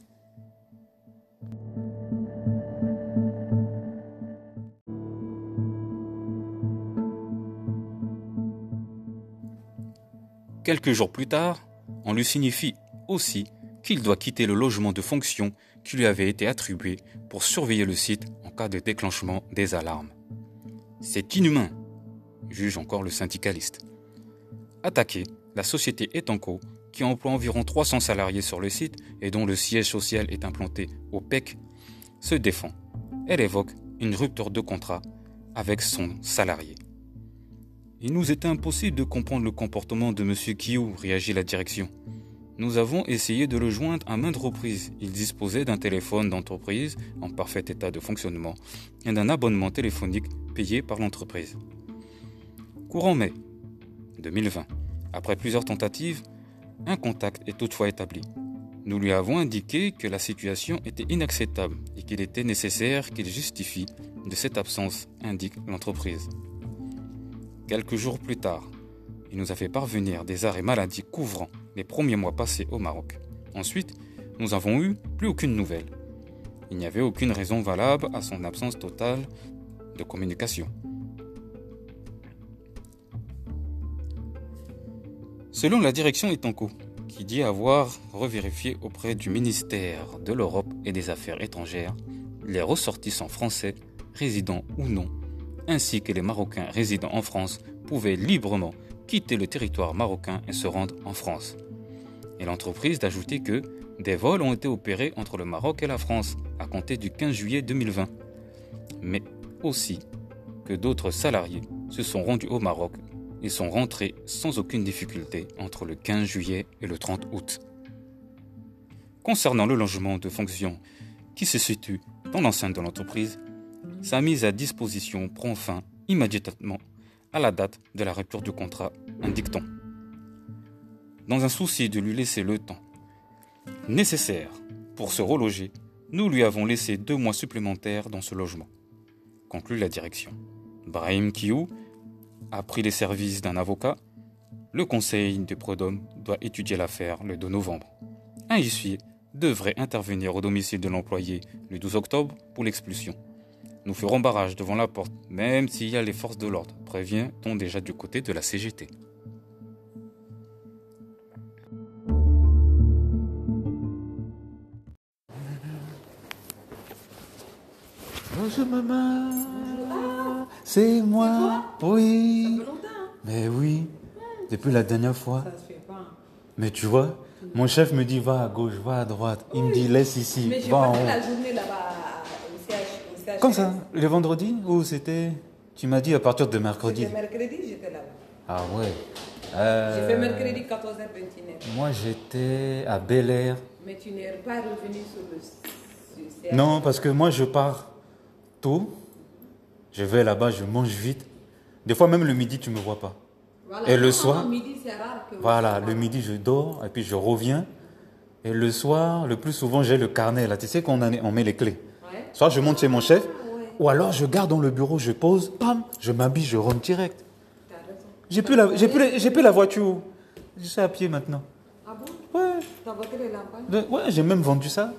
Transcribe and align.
Quelques 10.69 10.91
jours 10.91 11.11
plus 11.11 11.25
tard, 11.25 11.67
on 12.05 12.13
lui 12.13 12.23
signifie 12.23 12.75
aussi 13.07 13.47
qu'il 13.81 14.03
doit 14.03 14.17
quitter 14.17 14.45
le 14.45 14.53
logement 14.53 14.93
de 14.93 15.01
fonction 15.01 15.51
qui 15.83 15.97
lui 15.97 16.05
avait 16.05 16.29
été 16.29 16.45
attribué 16.45 16.97
pour 17.27 17.41
surveiller 17.41 17.85
le 17.85 17.95
site 17.95 18.25
en 18.43 18.51
cas 18.51 18.69
de 18.69 18.77
déclenchement 18.77 19.43
des 19.51 19.73
alarmes. 19.73 20.11
C'est 21.01 21.35
inhumain, 21.35 21.71
juge 22.51 22.77
encore 22.77 23.01
le 23.01 23.09
syndicaliste. 23.09 23.79
Attaqué, 24.83 25.23
la 25.55 25.63
société 25.63 26.07
Etanco 26.15 26.59
qui 26.93 27.03
emploie 27.03 27.31
environ 27.31 27.63
300 27.63 27.99
salariés 27.99 28.43
sur 28.43 28.59
le 28.59 28.69
site 28.69 28.97
et 29.23 29.31
dont 29.31 29.47
le 29.47 29.55
siège 29.55 29.89
social 29.89 30.27
est 30.29 30.45
implanté 30.45 30.87
au 31.11 31.19
PEC, 31.19 31.57
se 32.19 32.35
défend. 32.35 32.73
Elle 33.27 33.41
évoque 33.41 33.71
une 33.99 34.13
rupture 34.13 34.51
de 34.51 34.61
contrat 34.61 35.01
avec 35.55 35.81
son 35.81 36.21
salarié. 36.21 36.75
Il 38.01 38.13
nous 38.13 38.31
était 38.31 38.47
impossible 38.47 38.95
de 38.95 39.03
comprendre 39.03 39.43
le 39.43 39.51
comportement 39.51 40.13
de 40.13 40.23
M. 40.23 40.33
Kiou, 40.55 40.93
réagit 40.97 41.33
la 41.33 41.43
direction. 41.43 41.89
Nous 42.57 42.77
avons 42.77 43.05
essayé 43.07 43.45
de 43.45 43.57
le 43.57 43.69
joindre 43.69 44.05
à 44.09 44.15
maintes 44.15 44.37
reprises. 44.37 44.93
Il 45.01 45.11
disposait 45.11 45.65
d'un 45.65 45.77
téléphone 45.77 46.29
d'entreprise 46.29 46.95
en 47.21 47.29
parfait 47.29 47.59
état 47.67 47.91
de 47.91 47.99
fonctionnement 47.99 48.55
et 49.05 49.11
d'un 49.11 49.27
abonnement 49.27 49.69
téléphonique 49.69 50.27
payé 50.55 50.81
par 50.81 50.99
l'entreprise. 50.99 51.57
Courant 52.87 53.15
mai 53.15 53.33
2020, 54.19 54.65
après 55.11 55.35
plusieurs 55.35 55.65
tentatives, 55.65 56.23
un 56.85 56.95
contact 56.95 57.47
est 57.49 57.57
toutefois 57.57 57.89
établi. 57.89 58.21
Nous 58.85 58.97
lui 58.97 59.11
avons 59.11 59.39
indiqué 59.39 59.91
que 59.91 60.07
la 60.07 60.19
situation 60.19 60.79
était 60.85 61.05
inacceptable 61.09 61.75
et 61.97 62.03
qu'il 62.03 62.21
était 62.21 62.45
nécessaire 62.45 63.09
qu'il 63.09 63.27
justifie 63.27 63.87
de 64.25 64.35
cette 64.35 64.57
absence, 64.57 65.09
indique 65.21 65.55
l'entreprise. 65.67 66.29
Quelques 67.69 67.97
jours 67.97 68.17
plus 68.17 68.35
tard, 68.35 68.63
il 69.31 69.37
nous 69.37 69.51
a 69.51 69.55
fait 69.55 69.69
parvenir 69.69 70.25
des 70.25 70.45
arrêts 70.45 70.63
maladie 70.63 71.03
couvrant 71.03 71.49
les 71.75 71.83
premiers 71.83 72.15
mois 72.15 72.35
passés 72.35 72.67
au 72.71 72.79
Maroc. 72.79 73.19
Ensuite, 73.53 73.93
nous 74.39 74.55
avons 74.55 74.81
eu 74.81 74.95
plus 75.19 75.27
aucune 75.27 75.55
nouvelle. 75.55 75.85
Il 76.71 76.77
n'y 76.77 76.87
avait 76.87 77.01
aucune 77.01 77.31
raison 77.31 77.61
valable 77.61 78.09
à 78.11 78.23
son 78.23 78.43
absence 78.43 78.79
totale 78.79 79.19
de 79.95 80.03
communication. 80.03 80.67
Selon 85.51 85.79
la 85.79 85.91
direction 85.91 86.31
Etanco, 86.31 86.71
qui 87.07 87.23
dit 87.23 87.43
avoir 87.43 87.99
revérifié 88.13 88.77
auprès 88.81 89.13
du 89.13 89.29
ministère 89.29 90.17
de 90.17 90.33
l'Europe 90.33 90.73
et 90.85 90.91
des 90.91 91.11
Affaires 91.11 91.39
étrangères 91.39 91.95
les 92.47 92.61
ressortissants 92.61 93.27
français, 93.27 93.75
résidents 94.15 94.63
ou 94.79 94.87
non, 94.87 95.07
ainsi 95.67 96.01
que 96.01 96.11
les 96.11 96.21
Marocains 96.21 96.67
résidant 96.71 97.13
en 97.13 97.21
France, 97.21 97.59
pouvaient 97.87 98.15
librement 98.15 98.73
quitter 99.07 99.37
le 99.37 99.47
territoire 99.47 99.95
marocain 99.95 100.41
et 100.47 100.53
se 100.53 100.67
rendre 100.67 100.93
en 101.05 101.13
France. 101.13 101.55
Et 102.39 102.45
l'entreprise 102.45 102.99
d'ajouter 102.99 103.39
que 103.39 103.61
des 103.99 104.15
vols 104.15 104.41
ont 104.41 104.53
été 104.53 104.67
opérés 104.67 105.13
entre 105.17 105.37
le 105.37 105.45
Maroc 105.45 105.83
et 105.83 105.87
la 105.87 105.97
France 105.97 106.37
à 106.59 106.67
compter 106.67 106.97
du 106.97 107.09
15 107.11 107.31
juillet 107.33 107.61
2020, 107.61 108.07
mais 109.01 109.23
aussi 109.63 109.99
que 110.65 110.73
d'autres 110.73 111.11
salariés 111.11 111.61
se 111.89 112.03
sont 112.03 112.23
rendus 112.23 112.47
au 112.47 112.59
Maroc 112.59 112.93
et 113.41 113.49
sont 113.49 113.69
rentrés 113.69 114.15
sans 114.25 114.59
aucune 114.59 114.83
difficulté 114.83 115.47
entre 115.57 115.85
le 115.85 115.95
15 115.95 116.25
juillet 116.25 116.65
et 116.81 116.87
le 116.87 116.97
30 116.97 117.27
août. 117.31 117.59
Concernant 119.23 119.65
le 119.65 119.75
logement 119.75 120.17
de 120.17 120.29
fonction 120.29 120.79
qui 121.35 121.45
se 121.45 121.57
situe 121.57 121.99
dans 122.31 122.41
l'enceinte 122.41 122.75
de 122.75 122.81
l'entreprise, 122.81 123.39
sa 124.01 124.21
mise 124.21 124.45
à 124.45 124.51
disposition 124.51 125.29
prend 125.29 125.55
fin 125.55 125.81
immédiatement 126.07 126.77
à 127.33 127.39
la 127.39 127.51
date 127.51 127.79
de 127.95 128.03
la 128.03 128.13
rupture 128.13 128.41
du 128.41 128.51
contrat, 128.51 128.91
indique-t-on. 129.21 129.63
Dans 131.27 131.43
un 131.43 131.49
souci 131.49 131.89
de 131.89 131.99
lui 131.99 132.13
laisser 132.13 132.43
le 132.43 132.57
temps 132.57 132.79
nécessaire 133.87 134.49
pour 134.95 135.11
se 135.11 135.21
reloger, 135.21 135.71
nous 136.11 136.29
lui 136.29 136.43
avons 136.43 136.65
laissé 136.65 136.97
deux 136.97 137.15
mois 137.17 137.33
supplémentaires 137.33 138.09
dans 138.09 138.21
ce 138.21 138.33
logement, 138.33 138.67
conclut 139.47 139.77
la 139.77 139.89
direction. 139.89 140.31
Brahim 140.87 141.31
Kiou 141.31 141.67
a 142.51 142.63
pris 142.63 142.81
les 142.81 142.91
services 142.91 143.41
d'un 143.41 143.57
avocat. 143.57 143.95
Le 144.71 144.85
conseil 144.85 145.37
de 145.39 145.55
Prodome 145.55 146.01
doit 146.17 146.37
étudier 146.41 146.77
l'affaire 146.77 147.23
le 147.23 147.37
2 147.37 147.47
novembre. 147.47 147.87
Un 148.49 148.57
huissier 148.57 148.97
devrait 149.35 149.75
intervenir 149.77 150.35
au 150.35 150.41
domicile 150.41 150.79
de 150.79 150.89
l'employé 150.89 151.41
le 151.69 151.77
12 151.77 151.95
octobre 151.95 152.35
pour 152.55 152.63
l'expulsion. 152.63 153.13
Nous 153.89 153.95
ferons 153.95 154.19
barrage 154.19 154.55
devant 154.55 154.75
la 154.75 154.87
porte, 154.87 155.11
même 155.31 155.67
s'il 155.67 155.89
y 155.89 155.97
a 155.97 156.03
les 156.03 156.13
forces 156.13 156.37
de 156.37 156.45
l'ordre, 156.45 156.75
prévient-on 156.85 157.55
déjà 157.55 157.81
du 157.81 157.91
côté 157.91 158.21
de 158.21 158.31
la 158.31 158.43
CGT. 158.43 158.87
Bonjour 168.37 168.67
maman. 168.67 169.31
C'est 170.63 171.01
moi. 171.01 171.63
Oui. 171.81 172.61
Mais 173.25 173.47
oui. 173.47 173.87
Depuis 174.51 174.71
la 174.71 174.83
dernière 174.83 175.17
fois. 175.17 175.43
Mais 176.59 176.69
tu 176.69 176.85
vois, 176.85 177.17
mon 177.55 177.65
chef 177.65 177.91
me 177.93 178.05
dit 178.05 178.19
va 178.19 178.43
à 178.43 178.47
gauche, 178.49 178.73
va 178.85 178.99
à 179.01 179.05
droite. 179.05 179.45
Il 179.55 179.63
me 179.63 179.73
dit 179.73 179.87
laisse 179.87 180.15
ici, 180.15 180.45
Mais 180.47 180.61
j'ai 180.61 180.69
va 180.69 180.77
en 180.77 180.91
passé 180.91 181.03
haut. 181.03 181.07
la 181.07 181.21
journée 181.21 181.53
là-bas 181.53 181.89
au 181.89 181.93
CH. 181.93 182.08
CH. 183.35 183.39
Comme 183.41 183.53
ça, 183.53 183.73
le 183.93 184.07
vendredi 184.07 184.55
ou 184.65 184.83
c'était 184.83 185.31
Tu 185.75 185.87
m'as 185.87 186.01
dit 186.01 186.13
à 186.13 186.19
partir 186.19 186.47
de 186.47 186.57
mercredi. 186.57 187.07
Mercredi, 187.07 187.57
j'étais 187.67 187.91
là-bas. 187.91 188.05
Ah 188.47 188.61
ouais. 188.77 188.85
J'ai 189.51 189.57
Euh, 189.57 190.07
fait 190.07 190.17
mercredi 190.17 190.61
14h29. 190.61 191.75
Moi 191.75 191.89
j'étais 191.91 192.85
à 192.87 192.99
Bel 192.99 193.29
Air. 193.29 193.55
Mais 193.85 193.95
tu 194.01 194.11
n'es 194.11 194.27
pas 194.45 194.57
revenu 194.61 194.99
sur 195.11 195.21
le 195.31 195.39
sur. 195.41 196.55
Non, 196.55 196.81
parce 196.81 196.99
que 196.99 197.09
moi 197.09 197.29
je 197.31 197.43
pars 197.43 197.91
tôt. 198.61 198.91
Je 199.91 200.03
vais 200.03 200.23
là-bas, 200.23 200.51
je 200.51 200.63
mange 200.63 200.89
vite. 200.89 201.25
Des 201.85 201.95
fois 201.95 202.07
même 202.07 202.23
le 202.23 202.33
midi 202.33 202.59
tu 202.59 202.69
me 202.69 202.77
vois 202.79 202.99
pas. 202.99 203.15
Voilà. 203.67 203.89
Et 203.89 203.97
le 203.97 204.11
soir 204.11 204.43
non, 204.43 204.49
midi, 204.49 204.75
c'est 204.83 204.95
rare 204.95 205.25
que 205.29 205.35
Voilà, 205.37 205.79
le 205.79 205.93
midi 205.93 206.21
je 206.21 206.33
dors 206.33 206.83
et 206.85 206.89
puis 206.89 207.03
je 207.03 207.15
reviens. 207.15 207.65
Et 208.43 208.51
le 208.51 208.71
soir, 208.71 209.27
le 209.27 209.35
plus 209.37 209.51
souvent 209.53 209.81
j'ai 209.83 209.97
le 209.97 210.07
carnet 210.07 210.47
là. 210.47 210.57
Tu 210.57 210.67
sais 210.67 210.81
qu'on 210.83 211.01
on 211.01 211.31
met 211.31 211.43
les 211.43 211.55
clés. 211.55 211.79
Soit 212.33 212.49
je 212.49 212.59
monte 212.61 212.79
chez 212.79 212.87
mon 212.87 213.01
chef, 213.01 213.23
Ah, 213.25 213.55
ouais. 213.55 213.63
ou 213.79 213.89
alors 213.89 214.11
je 214.11 214.25
garde 214.25 214.49
dans 214.49 214.59
le 214.59 214.69
bureau, 214.71 214.97
je 214.97 215.11
pose, 215.11 215.51
pam, 215.59 215.83
je 215.99 216.11
m'habille, 216.11 216.43
je 216.45 216.57
rentre 216.57 216.79
direct. 216.79 217.23
T'as 217.69 217.75
raison. 217.77 218.05
J'ai 218.29 218.41
plus 218.41 218.55
la, 218.55 218.75
j'ai 218.75 218.87
plus, 218.87 218.99
la- 219.11 219.31
plus 219.31 219.41
la 219.41 219.51
voiture. 219.51 219.97
Je 220.57 220.65
suis 220.67 220.81
à 220.81 220.87
pied 220.89 221.07
maintenant. 221.09 221.41
Ah 221.87 221.91
bon? 221.99 222.39
Ouais, 222.39 222.59
Ta 222.85 222.93
voiture 222.93 223.19
est 223.21 223.31
là-bas 223.31 223.59
de- 223.69 223.87
ouais, 223.93 224.03
j'ai 224.09 224.23
même 224.23 224.41
vendu 224.41 224.69
ça. 224.69 224.91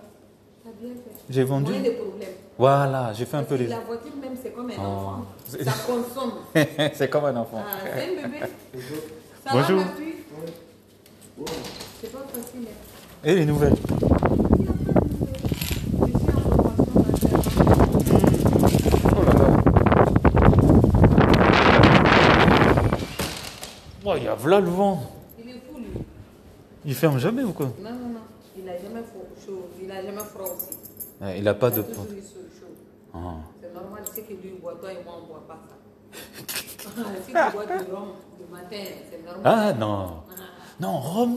T'as 0.64 0.70
bien 0.80 0.90
fait. 0.94 1.10
J'ai 1.28 1.44
vendu. 1.44 1.72
Moins 1.72 1.80
de 1.82 1.90
problèmes. 1.90 2.28
Voilà, 2.58 3.12
j'ai 3.14 3.24
fait 3.24 3.36
un 3.38 3.42
peu 3.44 3.54
les. 3.54 3.66
La 3.68 3.80
voiture 3.80 4.12
même, 4.20 4.32
c'est 4.42 4.50
comme 4.50 4.70
un 4.70 4.74
Oh. 4.78 4.82
enfant. 4.82 5.24
Ça 5.64 5.72
consomme. 5.86 6.32
C'est 6.94 7.08
comme 7.08 7.24
un 7.24 7.36
enfant. 7.36 7.62
Ah, 7.66 7.78
c'est 7.94 8.02
un 8.02 8.22
bébé. 8.28 8.38
Ça 9.46 9.50
Bonjour. 9.52 9.78
va, 9.80 9.84
C'est 12.00 12.12
pas 12.12 12.18
facile. 12.32 12.66
hein. 12.68 13.24
Et 13.24 13.34
les 13.34 13.44
nouvelles 13.46 13.74
Je 13.74 13.86
suis 13.86 13.98
en 14.68 14.74
formation 16.40 16.90
d'alternance. 17.00 18.70
Oh 19.04 19.22
là 19.26 19.32
là. 19.32 19.48
Oh, 24.12 24.14
il 24.16 24.24
y 24.24 24.28
a 24.28 24.36
là 24.48 24.60
le 24.60 24.68
vent. 24.68 25.00
Il 25.38 25.48
est 25.50 25.52
fou, 25.52 25.78
lui. 25.78 26.02
Il 26.84 26.94
ferme 26.96 27.18
jamais 27.18 27.44
ou 27.44 27.52
quoi? 27.52 27.66
Non, 27.80 27.90
non, 27.90 28.08
non. 28.08 28.20
Il 28.56 28.64
n'a 28.64 28.72
jamais 28.72 29.02
froid, 29.04 29.22
chaud. 29.46 29.68
Il 29.80 29.86
n'a 29.86 30.02
jamais 30.02 30.18
froid 30.18 30.46
aussi. 30.46 30.76
Ouais, 31.20 31.38
Il 31.38 31.46
a 31.46 31.54
pas 31.54 31.68
il 31.68 31.74
de. 31.76 31.80
a 31.80 31.82
toujours 31.84 32.04
eu 32.06 32.16
chaud. 32.16 32.40
chaud. 32.58 32.66
Ah. 33.14 33.18
C'est 33.62 33.72
normal, 33.72 34.02
c'est 34.12 34.22
que 34.22 34.32
lui 34.32 34.54
boit, 34.60 34.74
toi 34.80 34.90
et 34.92 35.04
moi, 35.04 35.14
on 35.18 35.22
ne 35.22 35.26
boit 35.28 35.44
pas 35.46 35.58
ça. 35.68 35.76
si 37.24 37.26
tu 37.26 37.32
bois 37.32 37.66
du 37.66 37.92
rhum 37.92 38.08
le 38.40 38.52
matin, 38.52 38.84
c'est 39.10 39.24
normal. 39.24 39.42
Ah 39.44 39.72
non. 39.74 40.08
Non, 40.80 40.98
rhum. 40.98 41.36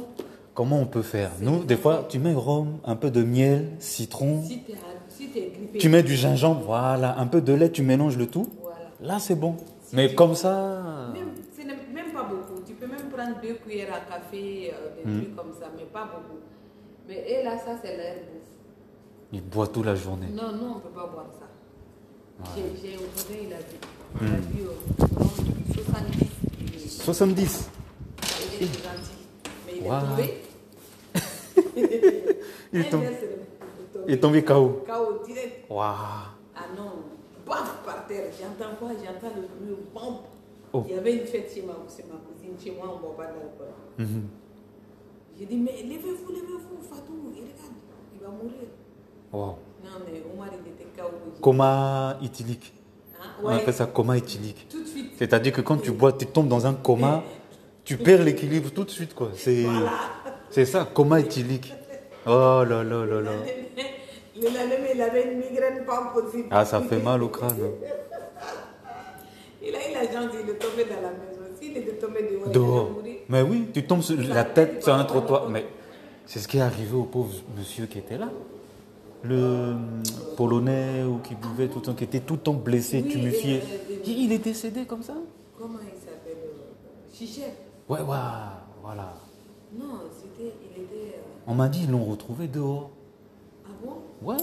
Comment 0.55 0.79
on 0.79 0.85
peut 0.87 1.01
faire? 1.03 1.31
Nous, 1.41 1.63
des 1.63 1.77
fois, 1.77 2.05
tu 2.09 2.17
mets 2.17 2.33
rhum, 2.33 2.77
un 2.85 2.95
peu 2.95 3.11
de 3.11 3.21
miel, 3.23 3.69
citron. 3.79 4.41
Si 4.43 4.61
grippé, 5.27 5.77
Tu 5.79 5.89
mets 5.89 6.01
du 6.03 6.15
gingembre, 6.15 6.61
voilà, 6.65 7.19
un 7.19 7.27
peu 7.27 7.41
de 7.41 7.53
lait, 7.53 7.71
tu 7.71 7.83
mélanges 7.83 8.17
le 8.17 8.27
tout. 8.27 8.47
voilà. 8.61 8.77
Là, 9.01 9.19
c'est 9.19 9.35
bon. 9.35 9.57
Mais 9.91 10.13
comme 10.15 10.33
ça. 10.33 10.81
Même 11.13 11.27
pas 12.23 12.29
beaucoup. 12.33 12.61
Tu 12.65 12.73
peux 12.73 12.87
même 12.87 13.09
prendre 13.09 13.39
deux 13.41 13.53
cuillères 13.55 13.93
à 13.93 13.99
café, 13.99 14.73
euh, 14.73 14.95
des 15.03 15.09
Hmm. 15.11 15.21
trucs 15.21 15.35
comme 15.35 15.53
ça, 15.59 15.67
mais 15.75 15.83
pas 15.85 16.05
beaucoup. 16.05 16.39
Mais 17.07 17.23
et 17.29 17.43
là, 17.43 17.57
ça, 17.57 17.77
c'est 17.81 17.95
l'air 17.97 18.15
bouffe. 18.15 18.49
Il 19.31 19.41
boit 19.41 19.67
toute 19.67 19.85
la 19.85 19.95
journée. 19.95 20.27
Non, 20.31 20.51
non, 20.51 20.71
on 20.73 20.75
ne 20.75 20.79
peut 20.81 20.89
pas 20.89 21.07
boire 21.07 21.25
ça. 21.39 21.47
J'ai 22.55 22.63
J'ai 22.81 22.95
un 22.95 22.99
cousin, 22.99 23.39
il 23.43 23.53
a 23.53 23.57
dit. 23.57 23.79
Hmm. 24.15 24.25
Il 24.27 24.33
a 24.33 24.37
dit 24.37 24.61
euh, 24.61 25.05
non, 25.19 25.29
70. 25.73 26.29
Il 26.59 26.75
est- 26.75 26.87
70. 26.89 27.69
il 28.59 28.63
est 28.63 28.67
gentil. 28.67 29.27
Mais 29.65 29.73
il 29.77 29.83
Wow. 29.83 29.93
est 29.97 29.99
tombé. 30.07 30.41
Il 32.73 32.79
est 32.81 32.89
tombé. 32.89 33.07
Il 34.07 34.13
est 34.13 34.19
tombé 34.19 34.43
KO. 34.43 34.83
KO 34.87 35.23
direct. 35.25 35.65
Waouh. 35.69 35.93
Ah 36.55 36.61
non, 36.77 36.91
paf 37.45 37.77
par 37.85 38.05
terre. 38.07 38.25
J'entends 38.39 38.75
quoi? 38.79 38.89
J'entends 39.03 39.33
le 39.35 39.41
bruit, 39.41 39.77
bam. 39.93 40.15
Oh. 40.73 40.83
Il 40.87 40.95
y 40.95 40.97
avait 40.97 41.13
une 41.13 41.25
fête 41.25 41.51
chez 41.53 41.61
ma, 41.61 41.73
chez 41.87 42.03
ma 42.03 42.17
cousine. 42.17 42.55
Chez 42.61 42.71
moi, 42.71 42.91
on 42.91 42.95
ne 42.97 43.01
boit 43.01 43.15
pas 43.15 43.25
d'alcool. 43.25 43.67
Mhm. 43.99 44.27
J'ai 45.37 45.45
dit, 45.45 45.57
mais 45.57 45.83
levez-vous, 45.83 46.31
levez-vous, 46.31 46.81
Fatou, 46.89 47.13
il 47.35 47.41
regarde, 47.41 47.73
il 48.13 48.19
va 48.19 48.29
mourir. 48.29 48.67
Wow. 49.31 49.57
Non, 49.83 49.91
mais 50.05 50.23
Omar, 50.33 50.49
il 50.53 50.71
était 50.71 50.89
KO. 50.99 51.09
Coma 51.41 52.17
éthylique. 52.23 52.73
Hein? 53.19 53.25
On 53.43 53.49
appelle 53.49 53.73
ça 53.73 53.85
coma 53.85 54.17
éthylique. 54.17 54.67
tout 54.69 54.81
de 54.81 54.87
suite. 54.87 55.11
C'est-à-dire 55.17 55.53
que 55.53 55.61
quand 55.61 55.77
tu 55.77 55.91
bois, 55.91 56.13
tu 56.13 56.25
tombes 56.25 56.47
dans 56.47 56.65
un 56.65 56.73
coma, 56.73 57.23
tu 57.83 57.97
perds 57.97 58.23
l'équilibre 58.23 58.71
tout 58.71 58.83
de 58.83 58.89
suite, 58.89 59.13
quoi. 59.13 59.29
C'est. 59.35 59.65
C'est 60.49 60.65
ça, 60.65 60.87
coma 60.91 61.19
éthylique. 61.19 61.73
Oh 62.25 62.63
là 62.63 62.83
là 62.83 63.05
là 63.05 63.21
là. 63.21 63.31
Le 64.35 64.45
lendemain, 64.45 64.87
il 64.93 65.01
avait 65.01 65.31
une 65.33 65.39
migraine 65.39 65.83
pas 65.85 66.11
possible. 66.13 66.47
Ah, 66.51 66.63
ça 66.65 66.81
fait 66.81 66.99
mal 66.99 67.21
au 67.23 67.29
crâne. 67.29 67.57
Il 69.65 69.73
a 69.75 69.89
eu 69.89 69.93
la 69.93 70.11
chance, 70.11 70.31
il 70.43 70.49
est 70.49 70.53
tombé 70.55 70.83
dans 70.85 71.01
la 71.01 71.11
maison. 71.11 71.41
S'il 71.59 71.77
était 71.77 71.93
tombé 71.93 72.21
dehors, 72.23 72.43
il 72.47 72.51
Dehors. 72.51 72.91
mourir. 72.91 73.15
Mais 73.29 73.41
oui, 73.41 73.67
tu 73.73 73.85
tombes 73.85 74.01
sur 74.01 74.17
la 74.21 74.43
tête 74.43 74.83
sur 74.83 74.93
un 74.93 75.03
trottoir. 75.05 75.49
Mais 75.49 75.65
c'est 76.25 76.39
ce 76.39 76.47
qui 76.47 76.57
est 76.57 76.61
arrivé 76.61 76.95
au 76.95 77.03
pauvre 77.03 77.33
monsieur 77.57 77.85
qui 77.85 77.99
était 77.99 78.17
là. 78.17 78.29
Le 79.23 79.37
hum, 79.71 80.03
Polonais 80.35 81.03
ou 81.03 81.19
qui 81.19 81.35
buvait 81.35 81.69
tout 81.69 81.79
le 81.79 81.85
temps, 81.85 81.93
qui 81.93 82.03
était 82.03 82.19
tout 82.19 82.33
le 82.33 82.39
temps 82.41 82.53
blessé, 82.53 83.01
Oui, 83.05 83.09
tuméfié. 83.09 83.59
euh, 83.61 83.95
Il 84.05 84.19
il 84.25 84.31
est 84.33 84.37
décédé 84.39 84.83
comme 84.85 85.01
ça? 85.01 85.13
Comment 85.57 85.79
il 85.81 85.97
s'appelle 86.01 86.33
euh, 86.43 87.15
Chichef. 87.17 87.53
Ouais, 87.87 87.99
ouais, 88.01 88.17
voilà. 88.81 89.13
Non, 89.79 90.01
c'était. 90.13 90.51
Il 90.75 90.83
était. 90.83 91.15
euh, 91.15 91.47
On 91.47 91.53
m'a 91.55 91.69
dit 91.69 91.83
ils 91.85 91.91
l'ont 91.91 92.03
retrouvé 92.03 92.47
dehors. 92.47 92.89
Ah 93.65 93.69
bon? 93.81 93.93
Ouais. 94.29 94.35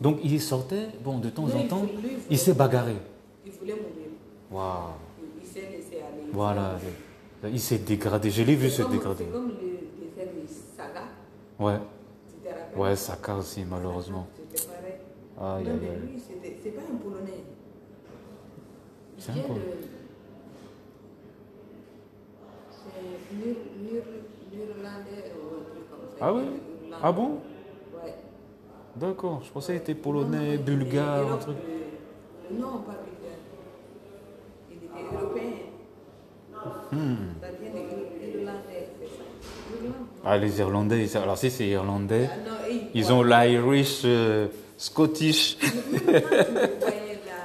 Donc 0.00 0.18
il 0.24 0.40
sortait, 0.40 0.88
bon, 1.04 1.18
de 1.18 1.30
temps 1.30 1.44
en 1.44 1.62
temps, 1.68 1.82
lui, 2.02 2.10
il 2.28 2.38
s'est 2.38 2.54
bagarré. 2.54 2.96
Il 3.46 3.52
voulait. 3.52 3.74
Waouh. 4.52 4.92
Il, 5.40 5.46
s'est 5.46 5.60
laissé 5.70 5.96
aller. 5.96 6.30
Voilà. 6.32 6.78
Il 7.44 7.60
s'est 7.60 7.78
dégradé. 7.78 8.30
Je 8.30 8.42
l'ai 8.42 8.54
vu 8.54 8.68
se 8.70 8.82
dégrader. 8.82 9.24
C'est 9.24 9.32
comme 9.32 9.48
le 9.48 9.54
de 9.54 10.48
Saga. 10.76 11.04
Ouais. 11.58 11.78
Tu 12.28 12.48
te 12.48 12.54
rappelles? 12.54 12.78
Ouais, 12.78 12.96
Saka 12.96 13.36
aussi, 13.36 13.64
malheureusement. 13.64 14.26
C'était 14.34 14.66
pareil. 14.68 15.64
Aïe, 15.66 15.70
aïe, 15.70 15.88
aïe. 15.88 16.12
lui, 16.12 16.22
c'est 16.62 16.70
pas 16.70 16.82
un 16.82 16.96
Polonais. 16.96 17.44
Il 19.16 19.22
C'est 19.22 19.32
un 19.32 19.34
de. 19.36 19.40
C'est 22.70 24.56
Nirlandais 24.56 25.32
ou 25.34 25.56
un 25.56 25.64
truc 25.64 25.90
comme 25.90 26.08
ça. 26.10 26.16
Ah 26.20 26.32
oui. 26.34 26.42
Ah 27.02 27.12
bon? 27.12 27.38
Ouais. 27.94 28.14
D'accord, 28.96 29.40
je 29.42 29.50
pensais 29.50 29.72
qu'il 29.72 29.82
était 29.82 29.94
polonais, 29.94 30.58
bulgare, 30.58 31.32
un 31.32 31.38
truc. 31.38 31.56
euh, 31.56 32.54
Non, 32.60 32.78
pas 32.82 32.92
bulgare. 33.02 33.21
Européen. 34.96 35.42
Hmm. 36.92 37.14
Irlandais, 38.34 38.88
c'est 39.00 39.06
ça. 39.08 39.24
Irlande. 39.74 39.94
Ah, 40.24 40.38
les 40.38 40.58
Irlandais, 40.60 41.16
alors 41.16 41.38
si 41.38 41.50
c'est 41.50 41.66
irlandais, 41.66 42.28
Ah 42.32 42.36
non, 42.48 42.56
et 42.70 42.80
ils 42.94 43.12
ont 43.12 43.22
l'Irish, 43.22 44.02
euh, 44.04 44.46
Scottish. 44.76 45.56
Quand 45.58 45.68
tu 45.68 45.98
voyais 45.98 46.20
la, 47.26 47.40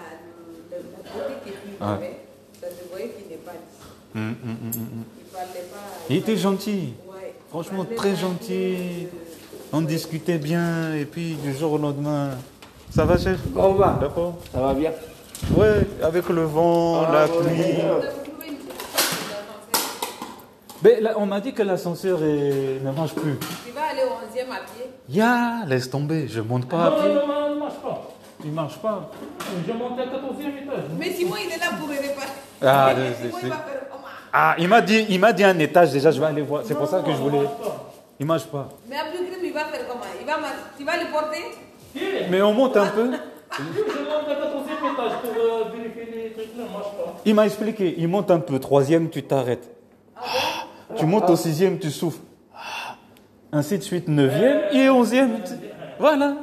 le- 0.70 0.84
la 0.94 1.10
beauté 1.14 1.34
qu'il 1.46 1.88
Ouais. 1.88 1.94
avait, 1.94 2.20
ça 2.62 2.68
se 2.68 2.90
voyait 2.90 3.10
qu'il 3.10 3.28
n'est 3.30 3.38
pas 3.38 3.52
d'ici. 3.54 3.88
Il 4.16 5.26
parlait 5.32 5.66
pas. 5.72 5.78
Il 6.10 6.16
était 6.18 6.38
gentil, 6.38 6.94
Ouais. 7.10 7.34
franchement 7.50 7.86
très 7.96 8.16
gentil. 8.16 9.08
On 9.74 9.82
discutait 9.82 10.38
bien, 10.38 10.94
et 10.96 11.06
puis 11.06 11.34
du 11.36 11.54
jour 11.54 11.74
au 11.74 11.78
lendemain. 11.78 12.32
Ça 12.90 13.04
va, 13.06 13.18
chef? 13.18 13.40
Comment 13.54 13.70
on 13.70 13.74
va 13.74 13.98
D'accord 14.00 14.38
Ça 14.54 14.62
va 14.62 14.74
bien? 14.74 14.92
Ouais, 15.56 15.88
avec 16.04 16.30
le 16.30 16.44
vent, 16.44 17.04
Ah, 17.08 17.12
la 17.14 17.26
ouais. 17.26 17.40
pluie. 17.44 17.76
Mais 20.84 21.02
là, 21.02 21.14
on 21.18 21.26
m'a 21.26 21.40
dit 21.40 21.54
que 21.54 21.64
l'ascenseur 21.64 22.20
est- 22.24 22.80
ne 22.84 22.92
marche 22.92 23.14
plus. 23.16 23.38
Tu 23.66 23.72
vas 23.72 23.82
aller 23.92 24.04
au 24.04 24.14
11e 24.24 24.52
à 24.52 24.58
pied. 24.58 24.86
Ya, 25.10 25.66
laisse 25.68 25.90
tomber, 25.90 26.28
je 26.28 26.40
monte 26.42 26.68
pas 26.70 26.86
à 26.86 26.90
Non, 26.92 26.96
pied. 26.98 27.14
non, 27.14 27.28
non, 27.28 27.48
il 27.50 27.56
ne 27.56 27.60
marche 27.60 27.80
pas. 27.84 28.08
Il 28.46 28.52
marche 28.52 28.78
pas. 28.78 29.10
Je 29.68 29.74
monte 29.74 29.94
au 29.94 29.96
14e 29.96 30.58
étage. 30.64 30.84
Mais 31.00 31.12
Simon, 31.14 31.36
il 31.44 31.52
est 31.52 31.58
là 31.58 31.66
pour. 31.80 31.90
Ah, 32.62 32.90
c'est- 32.96 33.24
Simon, 33.24 33.38
c'est- 33.40 33.46
il 33.48 33.50
va 33.50 33.56
faire 33.56 33.82
comment 33.92 34.04
Ah, 34.32 34.56
il 34.60 34.68
m'a 34.68 34.82
dit, 34.82 35.06
il 35.10 35.20
m'a 35.20 35.34
dit 35.34 35.44
un 35.44 35.58
étage 35.58 35.92
déjà, 35.92 36.12
je 36.12 36.20
vais 36.20 36.26
aller 36.28 36.42
voir. 36.44 36.62
C'est 36.66 36.76
pour 36.76 36.84
Non, 36.84 36.90
ça 36.92 37.00
que 37.00 37.12
je 37.12 37.18
non, 37.18 37.24
voulais. 37.24 37.38
il 37.40 37.46
marche 37.46 37.58
pas. 37.58 37.92
Il 38.20 38.26
marche 38.26 38.46
pas. 38.46 38.70
Mais 38.88 38.96
Krim, 38.96 39.26
il 39.44 39.54
va 39.54 39.66
faire 39.66 39.88
comment 39.88 40.02
il 40.20 40.26
va, 40.28 40.34
Tu 40.78 40.84
vas 40.84 40.98
le 40.98 41.12
porter 41.12 42.30
Mais 42.30 42.42
on 42.44 42.54
monte 42.54 42.78
un 42.78 42.88
peu. 42.88 43.10
je 43.58 43.64
monte 43.64 44.28
au 44.28 44.32
14e 44.32 44.94
étage 44.94 45.12
pour 45.22 45.72
vérifier 45.72 46.06
les 46.26 46.32
trucs 46.32 46.56
là, 46.58 46.64
il 46.64 46.64
ne 46.64 46.70
marche 46.70 46.92
pas. 46.98 47.16
Il 47.26 47.36
m'a 47.36 47.46
expliqué, 47.46 47.96
il 47.98 48.08
monte 48.08 48.30
un 48.32 48.40
peu, 48.40 48.60
troisième, 48.60 49.10
tu 49.10 49.24
t'arrêtes. 49.24 49.70
Tu 50.96 51.06
montes 51.06 51.30
au 51.30 51.36
sixième, 51.36 51.80
tu 51.80 51.92
souffles. 51.92 52.20
Ainsi 53.52 53.78
de 53.78 53.84
suite, 53.84 54.08
neuvième 54.08 54.62
et 54.74 54.90
onzième. 54.90 55.42
tu- 55.44 55.54
Voilà. 56.00 56.36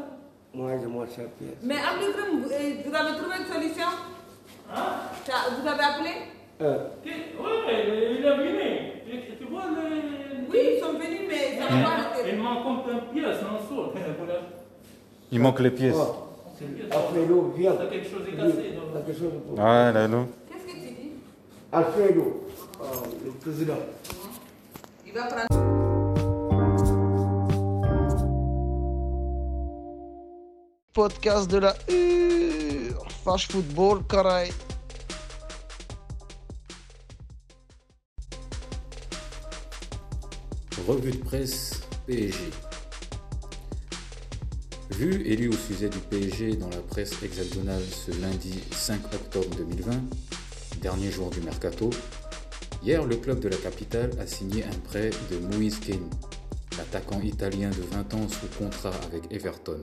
Moi, 0.54 0.70
je 0.82 0.88
monte 0.88 1.10
sur 1.10 1.24
pied. 1.30 1.48
Mais 1.62 1.74
vous, 1.74 2.94
avez 2.94 3.18
trouvé 3.18 3.36
une 3.40 3.52
solution? 3.52 3.86
Vous 4.72 5.68
avez 5.68 5.82
appelé? 5.82 6.10
Euh, 6.62 6.86
Oui, 7.04 7.12
il 8.18 8.24
est 8.24 8.36
venu. 8.36 9.38
Tu- 9.38 9.44
vois, 9.50 9.62
les... 9.70 10.48
Oui, 10.50 10.58
ils 10.76 10.80
sont 10.80 10.92
venus, 10.92 11.20
mais 11.28 11.58
ça 11.58 11.64
va 11.74 11.82
pas. 11.82 12.28
Il 12.30 12.38
manque 12.40 12.62
comme 12.62 12.92
une 12.94 13.00
pièce 13.12 13.36
en 13.42 13.62
dessous. 13.62 13.90
Voilà. 14.18 14.40
Il 15.32 15.40
manque 15.40 15.60
les 15.60 15.70
pièces. 15.70 15.96
Alfredo, 16.90 17.52
viens. 17.56 17.72
T'as 17.72 17.86
quelque 17.86 18.08
chose 18.08 18.22
est 18.28 18.36
cassé. 18.36 18.74
T'as 18.92 19.00
quelque 19.00 19.18
chose 19.18 19.32
Ah 19.58 19.92
là 19.92 20.08
là. 20.08 20.24
Qu'est-ce 20.48 20.64
que 20.66 20.72
tu 20.72 20.94
dis? 20.94 21.10
Alfredo, 21.72 22.44
oh, 22.80 22.84
le 23.24 23.30
président. 23.32 23.78
Il 25.06 25.12
va 25.12 25.24
prendre. 25.24 25.64
podcast 30.94 31.50
de 31.50 31.58
la 31.58 31.74
U. 31.88 32.92
Flash 33.24 33.48
Football, 33.48 34.04
caray. 34.06 34.52
Revue 40.86 41.10
de 41.10 41.16
presse 41.24 41.80
PSG. 42.06 42.63
Vu 44.96 45.26
et 45.26 45.34
lu 45.34 45.48
au 45.48 45.56
sujet 45.56 45.88
du 45.88 45.98
PSG 45.98 46.54
dans 46.54 46.68
la 46.68 46.76
presse 46.76 47.14
hexagonale 47.24 47.82
ce 47.82 48.12
lundi 48.20 48.60
5 48.70 49.12
octobre 49.12 49.48
2020, 49.56 49.90
dernier 50.82 51.10
jour 51.10 51.30
du 51.30 51.40
mercato, 51.40 51.90
hier 52.80 53.04
le 53.04 53.16
club 53.16 53.40
de 53.40 53.48
la 53.48 53.56
capitale 53.56 54.12
a 54.20 54.26
signé 54.28 54.62
un 54.62 54.78
prêt 54.84 55.10
de 55.32 55.38
Moïse 55.38 55.80
Kane, 55.80 56.08
l'attaquant 56.78 57.20
italien 57.22 57.70
de 57.70 57.82
20 57.90 58.14
ans 58.14 58.28
sous 58.28 58.46
contrat 58.56 58.94
avec 59.08 59.32
Everton. 59.32 59.82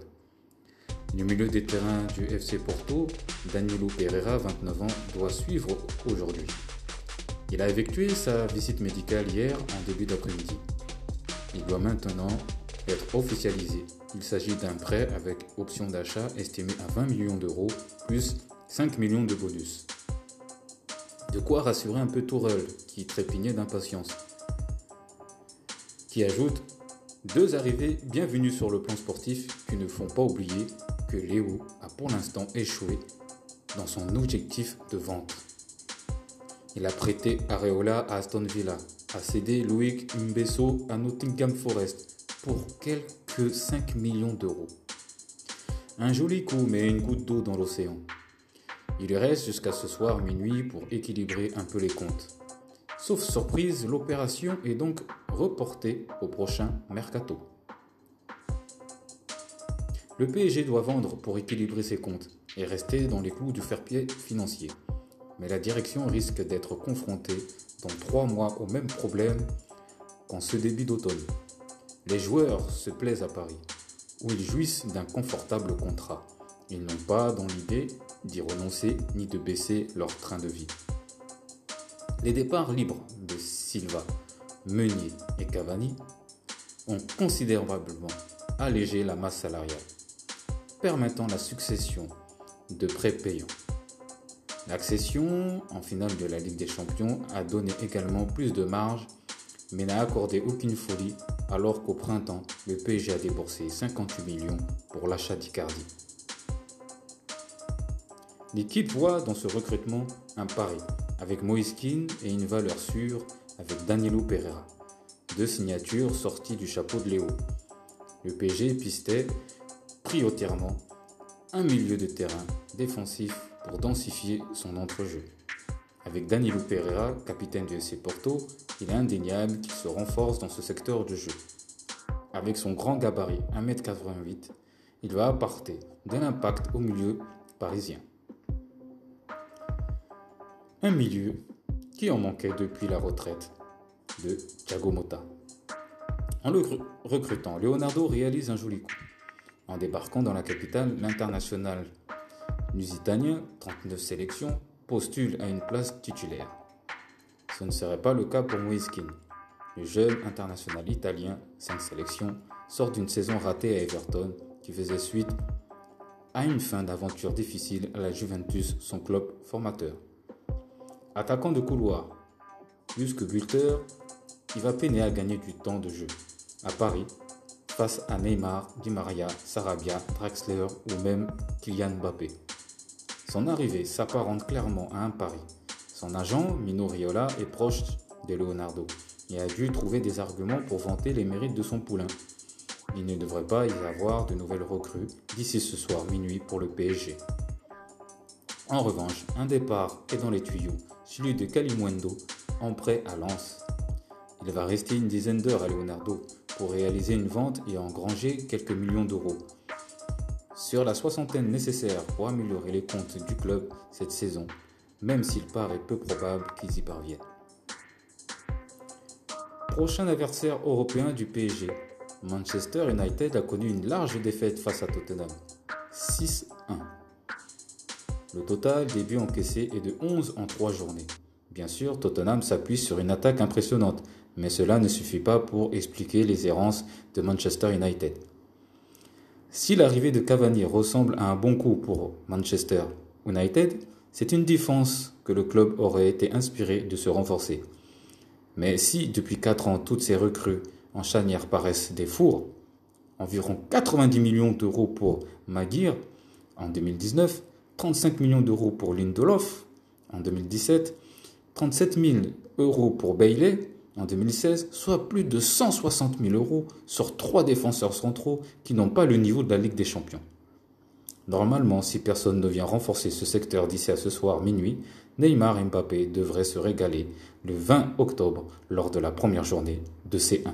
Du 1.13 1.25
milieu 1.25 1.49
des 1.49 1.65
terrains 1.65 2.05
du 2.17 2.23
FC 2.33 2.57
Porto, 2.57 3.07
Danilo 3.51 3.87
Pereira, 3.87 4.37
29 4.37 4.81
ans, 4.81 4.87
doit 5.13 5.29
suivre 5.29 5.77
aujourd'hui. 6.05 6.47
Il 7.51 7.61
a 7.61 7.67
effectué 7.67 8.07
sa 8.07 8.47
visite 8.47 8.79
médicale 8.79 9.27
hier 9.27 9.57
en 9.57 9.81
début 9.85 10.05
d'après-midi. 10.05 10.55
Il 11.53 11.65
doit 11.65 11.79
maintenant 11.79 12.29
être 12.87 13.13
officialisé. 13.13 13.83
Il 14.13 14.23
s'agit 14.23 14.55
d'un 14.55 14.73
prêt 14.73 15.07
avec 15.15 15.37
option 15.57 15.87
d'achat 15.87 16.27
estimé 16.37 16.73
à 16.85 16.91
20 16.91 17.05
millions 17.07 17.37
d'euros 17.37 17.67
plus 18.07 18.37
5 18.67 18.97
millions 18.97 19.23
de 19.23 19.35
bonus. 19.35 19.87
De 21.31 21.39
quoi 21.39 21.61
rassurer 21.61 22.01
un 22.01 22.07
peu 22.07 22.23
Tourelle 22.23 22.65
qui 22.87 23.05
trépignait 23.05 23.53
d'impatience. 23.53 24.09
Qui 26.09 26.25
ajoute 26.25 26.61
deux 27.35 27.55
arrivées 27.55 27.99
bienvenues 28.03 28.51
sur 28.51 28.69
le 28.69 28.81
plan 28.81 28.95
sportif 28.97 29.65
qui 29.67 29.77
ne 29.77 29.87
font 29.87 30.07
pas 30.07 30.23
oublier 30.23 30.67
que 31.07 31.17
Léo 31.17 31.59
a 31.81 31.87
pour 31.87 32.09
l'instant 32.09 32.47
échoué 32.53 32.99
dans 33.77 33.87
son 33.87 34.15
objectif 34.15 34.77
de 34.91 34.97
vente. 34.97 35.35
Il 36.75 36.85
a 36.85 36.91
prêté 36.91 37.37
Areola 37.47 37.99
à 37.99 38.15
Aston 38.15 38.43
Villa, 38.43 38.77
a 39.13 39.19
cédé 39.19 39.63
Loïc 39.63 40.13
Mbesso 40.15 40.85
à 40.89 40.97
Nottingham 40.97 41.53
Forest 41.55 42.27
pour 42.43 42.65
quelques 43.35 43.53
5 43.53 43.95
millions 43.95 44.33
d'euros. 44.33 44.67
Un 45.99 46.13
joli 46.13 46.43
coup, 46.45 46.65
mais 46.67 46.87
une 46.87 47.01
goutte 47.01 47.25
d'eau 47.25 47.41
dans 47.41 47.55
l'océan. 47.55 47.97
Il 48.99 49.15
reste 49.15 49.45
jusqu'à 49.45 49.71
ce 49.71 49.87
soir 49.87 50.21
minuit 50.21 50.63
pour 50.63 50.83
équilibrer 50.91 51.51
un 51.55 51.63
peu 51.63 51.79
les 51.79 51.89
comptes. 51.89 52.35
Sauf 52.99 53.21
surprise, 53.21 53.85
l'opération 53.85 54.57
est 54.63 54.75
donc 54.75 55.01
reportée 55.31 56.07
au 56.21 56.27
prochain 56.27 56.71
mercato. 56.89 57.39
Le 60.17 60.27
PSG 60.27 60.63
doit 60.63 60.81
vendre 60.81 61.15
pour 61.15 61.37
équilibrer 61.37 61.83
ses 61.83 61.97
comptes 61.97 62.29
et 62.57 62.65
rester 62.65 63.07
dans 63.07 63.21
les 63.21 63.31
clous 63.31 63.51
du 63.51 63.61
fair-play 63.61 64.07
financier. 64.07 64.69
Mais 65.39 65.47
la 65.47 65.59
direction 65.59 66.05
risque 66.05 66.45
d'être 66.45 66.75
confrontée 66.75 67.37
dans 67.81 67.89
trois 68.07 68.25
mois 68.25 68.61
au 68.61 68.67
même 68.67 68.87
problème 68.87 69.39
qu'en 70.27 70.41
ce 70.41 70.57
début 70.57 70.85
d'automne. 70.85 71.25
Les 72.07 72.17
joueurs 72.17 72.69
se 72.71 72.89
plaisent 72.89 73.21
à 73.21 73.27
Paris, 73.27 73.59
où 74.23 74.31
ils 74.31 74.41
jouissent 74.43 74.87
d'un 74.87 75.05
confortable 75.05 75.77
contrat. 75.77 76.25
Ils 76.71 76.81
n'ont 76.81 77.03
pas 77.07 77.31
dans 77.31 77.45
l'idée 77.45 77.87
d'y 78.25 78.41
renoncer 78.41 78.97
ni 79.15 79.27
de 79.27 79.37
baisser 79.37 79.87
leur 79.95 80.15
train 80.17 80.39
de 80.39 80.47
vie. 80.47 80.67
Les 82.23 82.33
départs 82.33 82.71
libres 82.71 83.05
de 83.19 83.37
Silva, 83.37 84.03
Meunier 84.65 85.11
et 85.37 85.45
Cavani 85.45 85.95
ont 86.87 86.97
considérablement 87.17 88.07
allégé 88.57 89.03
la 89.03 89.15
masse 89.15 89.37
salariale, 89.37 89.77
permettant 90.81 91.27
la 91.27 91.37
succession 91.37 92.07
de 92.71 92.87
prêts 92.87 93.11
payants. 93.11 93.47
L'accession 94.67 95.61
en 95.69 95.81
finale 95.81 96.15
de 96.17 96.25
la 96.25 96.39
Ligue 96.39 96.57
des 96.57 96.67
Champions 96.67 97.21
a 97.33 97.43
donné 97.43 97.71
également 97.81 98.25
plus 98.25 98.53
de 98.53 98.63
marge 98.63 99.07
mais 99.71 99.85
n'a 99.85 100.01
accordé 100.01 100.41
aucune 100.41 100.75
folie 100.75 101.15
alors 101.51 101.83
qu'au 101.83 101.93
printemps, 101.93 102.43
le 102.65 102.77
PSG 102.77 103.13
a 103.13 103.17
déboursé 103.17 103.69
58 103.69 104.23
millions 104.23 104.57
pour 104.89 105.07
l'achat 105.07 105.35
d'Icardi. 105.35 105.85
L'équipe 108.53 108.91
voit 108.91 109.21
dans 109.21 109.35
ce 109.35 109.47
recrutement 109.47 110.07
un 110.37 110.45
pari 110.45 110.77
avec 111.19 111.43
Moïse 111.43 111.75
Kean 111.75 112.07
et 112.23 112.31
une 112.31 112.45
valeur 112.45 112.79
sûre 112.79 113.25
avec 113.59 113.85
Danilo 113.85 114.21
Pereira, 114.21 114.65
deux 115.37 115.47
signatures 115.47 116.15
sorties 116.15 116.55
du 116.55 116.67
chapeau 116.67 116.99
de 116.99 117.09
Léo. 117.09 117.27
Le 118.23 118.33
PSG 118.33 118.73
pistait 118.73 119.27
prioritairement 120.03 120.77
un 121.53 121.63
milieu 121.63 121.97
de 121.97 122.05
terrain 122.05 122.45
défensif 122.77 123.37
pour 123.67 123.77
densifier 123.77 124.41
son 124.53 124.77
entrejeu. 124.77 125.25
Avec 126.05 126.27
Danilo 126.27 126.59
Pereira, 126.59 127.13
capitaine 127.25 127.65
du 127.65 127.75
FC 127.75 127.97
Porto, 127.97 128.47
il 128.81 128.89
est 128.89 128.93
indéniable 128.93 129.59
qu'il 129.61 129.71
se 129.71 129.87
renforce 129.87 130.39
dans 130.39 130.49
ce 130.49 130.61
secteur 130.61 131.05
de 131.05 131.15
jeu. 131.15 131.31
Avec 132.33 132.57
son 132.57 132.73
grand 132.73 132.97
gabarit 132.97 133.41
1m88, 133.53 134.49
il 135.03 135.13
va 135.13 135.27
apporter 135.27 135.79
de 136.05 136.17
l'impact 136.17 136.67
au 136.73 136.79
milieu 136.79 137.19
parisien. 137.59 137.99
Un 140.81 140.91
milieu 140.91 141.43
qui 141.97 142.09
en 142.09 142.17
manquait 142.17 142.53
depuis 142.57 142.87
la 142.87 142.97
retraite 142.97 143.51
de 144.23 144.35
Thiago 144.65 144.91
Motta. 144.91 145.21
En 146.43 146.49
le 146.49 146.63
recrutant, 147.03 147.57
Leonardo 147.59 148.07
réalise 148.07 148.49
un 148.49 148.55
joli 148.55 148.81
coup. 148.81 148.91
En 149.67 149.77
débarquant 149.77 150.23
dans 150.23 150.33
la 150.33 150.41
capitale, 150.41 150.97
l'international 150.99 151.85
lusitanien, 152.73 153.43
39 153.59 153.99
sélections, 153.99 154.59
postule 154.87 155.39
à 155.41 155.47
une 155.47 155.61
place 155.61 156.01
titulaire. 156.01 156.60
Ce 157.61 157.65
ne 157.67 157.69
serait 157.69 158.01
pas 158.01 158.13
le 158.13 158.25
cas 158.25 158.41
pour 158.41 158.57
Moïse 158.57 158.89
Le 159.77 159.85
jeune 159.85 160.17
international 160.25 160.89
italien, 160.89 161.37
5 161.59 161.79
sélections, 161.79 162.35
sort 162.67 162.89
d'une 162.89 163.07
saison 163.07 163.37
ratée 163.37 163.77
à 163.77 163.83
Everton 163.83 164.35
qui 164.63 164.73
faisait 164.73 164.97
suite 164.97 165.29
à 166.33 166.43
une 166.43 166.59
fin 166.59 166.81
d'aventure 166.81 167.33
difficile 167.33 167.91
à 167.93 167.99
la 167.99 168.11
Juventus, 168.11 168.77
son 168.79 168.97
club 168.97 169.25
formateur. 169.45 169.93
Attaquant 171.13 171.51
de 171.51 171.59
couloir, 171.59 172.07
plus 172.87 173.13
que 173.13 173.25
buteur, 173.25 173.81
il 174.55 174.63
va 174.63 174.73
peiner 174.73 175.03
à 175.03 175.11
gagner 175.11 175.37
du 175.37 175.53
temps 175.53 175.77
de 175.77 175.89
jeu. 175.89 176.07
À 176.63 176.71
Paris, 176.71 177.05
face 177.67 178.01
à 178.07 178.17
Neymar, 178.17 178.73
Di 178.81 178.89
Maria, 178.89 179.27
Sarabia, 179.45 180.01
Draxler 180.15 180.65
ou 180.65 181.03
même 181.03 181.27
Kylian 181.61 181.91
Mbappé. 181.91 182.31
Son 183.29 183.45
arrivée 183.45 183.85
s'apparente 183.85 184.47
clairement 184.47 184.89
à 184.91 185.03
un 185.03 185.11
pari. 185.11 185.37
Son 186.01 186.15
agent, 186.15 186.55
Mino 186.55 186.87
Riola, 186.87 187.27
est 187.39 187.45
proche 187.45 187.83
de 188.27 188.33
Leonardo 188.33 188.87
et 189.29 189.39
a 189.39 189.45
dû 189.45 189.71
trouver 189.71 189.99
des 189.99 190.19
arguments 190.19 190.63
pour 190.67 190.79
vanter 190.79 191.13
les 191.13 191.23
mérites 191.23 191.53
de 191.53 191.61
son 191.61 191.79
poulain. 191.79 192.07
Il 192.97 193.05
ne 193.05 193.15
devrait 193.15 193.45
pas 193.45 193.67
y 193.67 193.71
avoir 193.71 194.25
de 194.25 194.33
nouvelles 194.33 194.63
recrues 194.63 195.05
d'ici 195.35 195.59
ce 195.59 195.77
soir 195.77 196.03
minuit 196.05 196.39
pour 196.39 196.59
le 196.59 196.65
PSG. 196.65 197.17
En 198.67 198.81
revanche, 198.81 199.27
un 199.37 199.45
départ 199.45 200.01
est 200.11 200.17
dans 200.17 200.31
les 200.31 200.41
tuyaux 200.41 200.75
celui 201.05 201.35
de 201.35 201.45
Kalimundo, 201.45 202.17
en 202.61 202.73
prêt 202.73 203.03
à 203.05 203.15
Lens. 203.15 203.59
Il 204.43 204.51
va 204.51 204.65
rester 204.65 204.95
une 204.95 205.07
dizaine 205.07 205.39
d'heures 205.39 205.61
à 205.61 205.67
Leonardo 205.67 206.25
pour 206.57 206.71
réaliser 206.71 207.13
une 207.13 207.27
vente 207.27 207.61
et 207.71 207.77
engranger 207.77 208.47
quelques 208.47 208.71
millions 208.71 209.05
d'euros. 209.05 209.37
Sur 210.55 210.83
la 210.83 210.95
soixantaine 210.95 211.51
nécessaire 211.51 212.03
pour 212.15 212.27
améliorer 212.27 212.71
les 212.71 212.83
comptes 212.83 213.23
du 213.27 213.35
club 213.35 213.69
cette 213.91 214.11
saison, 214.11 214.47
même 215.01 215.23
s'il 215.23 215.45
paraît 215.45 215.79
peu 215.79 215.97
probable 215.97 216.45
qu'ils 216.59 216.77
y 216.77 216.81
parviennent. 216.81 217.19
Prochain 219.69 220.07
adversaire 220.07 220.59
européen 220.65 221.13
du 221.13 221.25
PSG, 221.25 221.71
Manchester 222.23 222.89
United 222.89 223.35
a 223.35 223.41
connu 223.41 223.69
une 223.69 223.87
large 223.87 224.21
défaite 224.21 224.59
face 224.59 224.83
à 224.83 224.87
Tottenham, 224.87 225.29
6-1. 225.93 226.45
Le 228.35 228.41
total 228.41 228.85
des 228.87 229.03
buts 229.03 229.17
encaissés 229.17 229.69
est 229.75 229.79
de 229.79 229.95
11 230.01 230.35
en 230.37 230.45
3 230.45 230.71
journées. 230.71 231.07
Bien 231.51 231.67
sûr, 231.67 231.99
Tottenham 231.99 232.41
s'appuie 232.41 232.77
sur 232.77 232.99
une 232.99 233.11
attaque 233.11 233.41
impressionnante, 233.41 234.03
mais 234.37 234.49
cela 234.49 234.79
ne 234.79 234.87
suffit 234.87 235.19
pas 235.19 235.39
pour 235.39 235.73
expliquer 235.73 236.23
les 236.23 236.47
errances 236.47 236.85
de 237.15 237.21
Manchester 237.21 237.73
United. 237.73 238.13
Si 239.49 239.75
l'arrivée 239.75 240.11
de 240.11 240.19
Cavani 240.19 240.63
ressemble 240.63 241.15
à 241.17 241.29
un 241.29 241.35
bon 241.35 241.55
coup 241.55 241.75
pour 241.75 242.13
Manchester 242.29 242.83
United, 243.25 243.73
c'est 244.11 244.31
une 244.31 244.45
défense 244.45 245.15
que 245.23 245.33
le 245.33 245.43
club 245.43 245.79
aurait 245.79 246.09
été 246.09 246.31
inspiré 246.33 246.81
de 246.81 246.95
se 246.95 247.09
renforcer. 247.09 247.63
Mais 248.57 248.77
si 248.77 249.07
depuis 249.07 249.39
4 249.39 249.67
ans 249.67 249.79
toutes 249.79 250.01
ces 250.01 250.15
recrues 250.15 250.59
en 250.93 251.03
chanière 251.03 251.47
paraissent 251.47 251.93
des 251.93 252.05
fours, 252.05 252.47
environ 253.19 253.57
90 253.69 254.19
millions 254.19 254.51
d'euros 254.51 254.87
pour 254.87 255.19
Maguire 255.47 255.95
en 256.57 256.69
2019, 256.69 257.41
35 257.77 258.19
millions 258.19 258.41
d'euros 258.41 258.71
pour 258.71 258.93
Lindelof 258.93 259.65
en 260.11 260.19
2017, 260.19 260.95
37 261.53 261.99
000 261.99 262.17
euros 262.57 262.89
pour 262.89 263.15
Bailey 263.15 263.69
en 263.97 264.05
2016, 264.05 264.69
soit 264.71 265.09
plus 265.09 265.23
de 265.23 265.39
160 265.39 266.19
000 266.19 266.33
euros 266.33 266.65
sur 266.85 267.17
trois 267.17 267.43
défenseurs 267.43 267.93
centraux 267.93 268.41
qui 268.63 268.73
n'ont 268.73 268.89
pas 268.89 269.05
le 269.05 269.17
niveau 269.17 269.43
de 269.43 269.49
la 269.49 269.57
Ligue 269.57 269.75
des 269.75 269.83
Champions. 269.83 270.21
Normalement, 271.31 271.81
si 271.81 271.99
personne 271.99 272.41
ne 272.41 272.47
vient 272.49 272.65
renforcer 272.65 273.09
ce 273.09 273.23
secteur 273.23 273.65
d'ici 273.65 273.89
à 273.89 273.95
ce 273.95 274.09
soir 274.09 274.41
minuit, 274.41 274.79
Neymar 275.17 275.59
et 275.59 275.63
Mbappé 275.63 276.07
devraient 276.07 276.43
se 276.43 276.59
régaler 276.59 277.07
le 277.45 277.53
20 277.53 277.93
octobre 277.99 278.47
lors 278.69 278.91
de 278.91 278.99
la 278.99 279.11
première 279.11 279.45
journée 279.45 279.81
de 280.03 280.19
C1. 280.19 280.51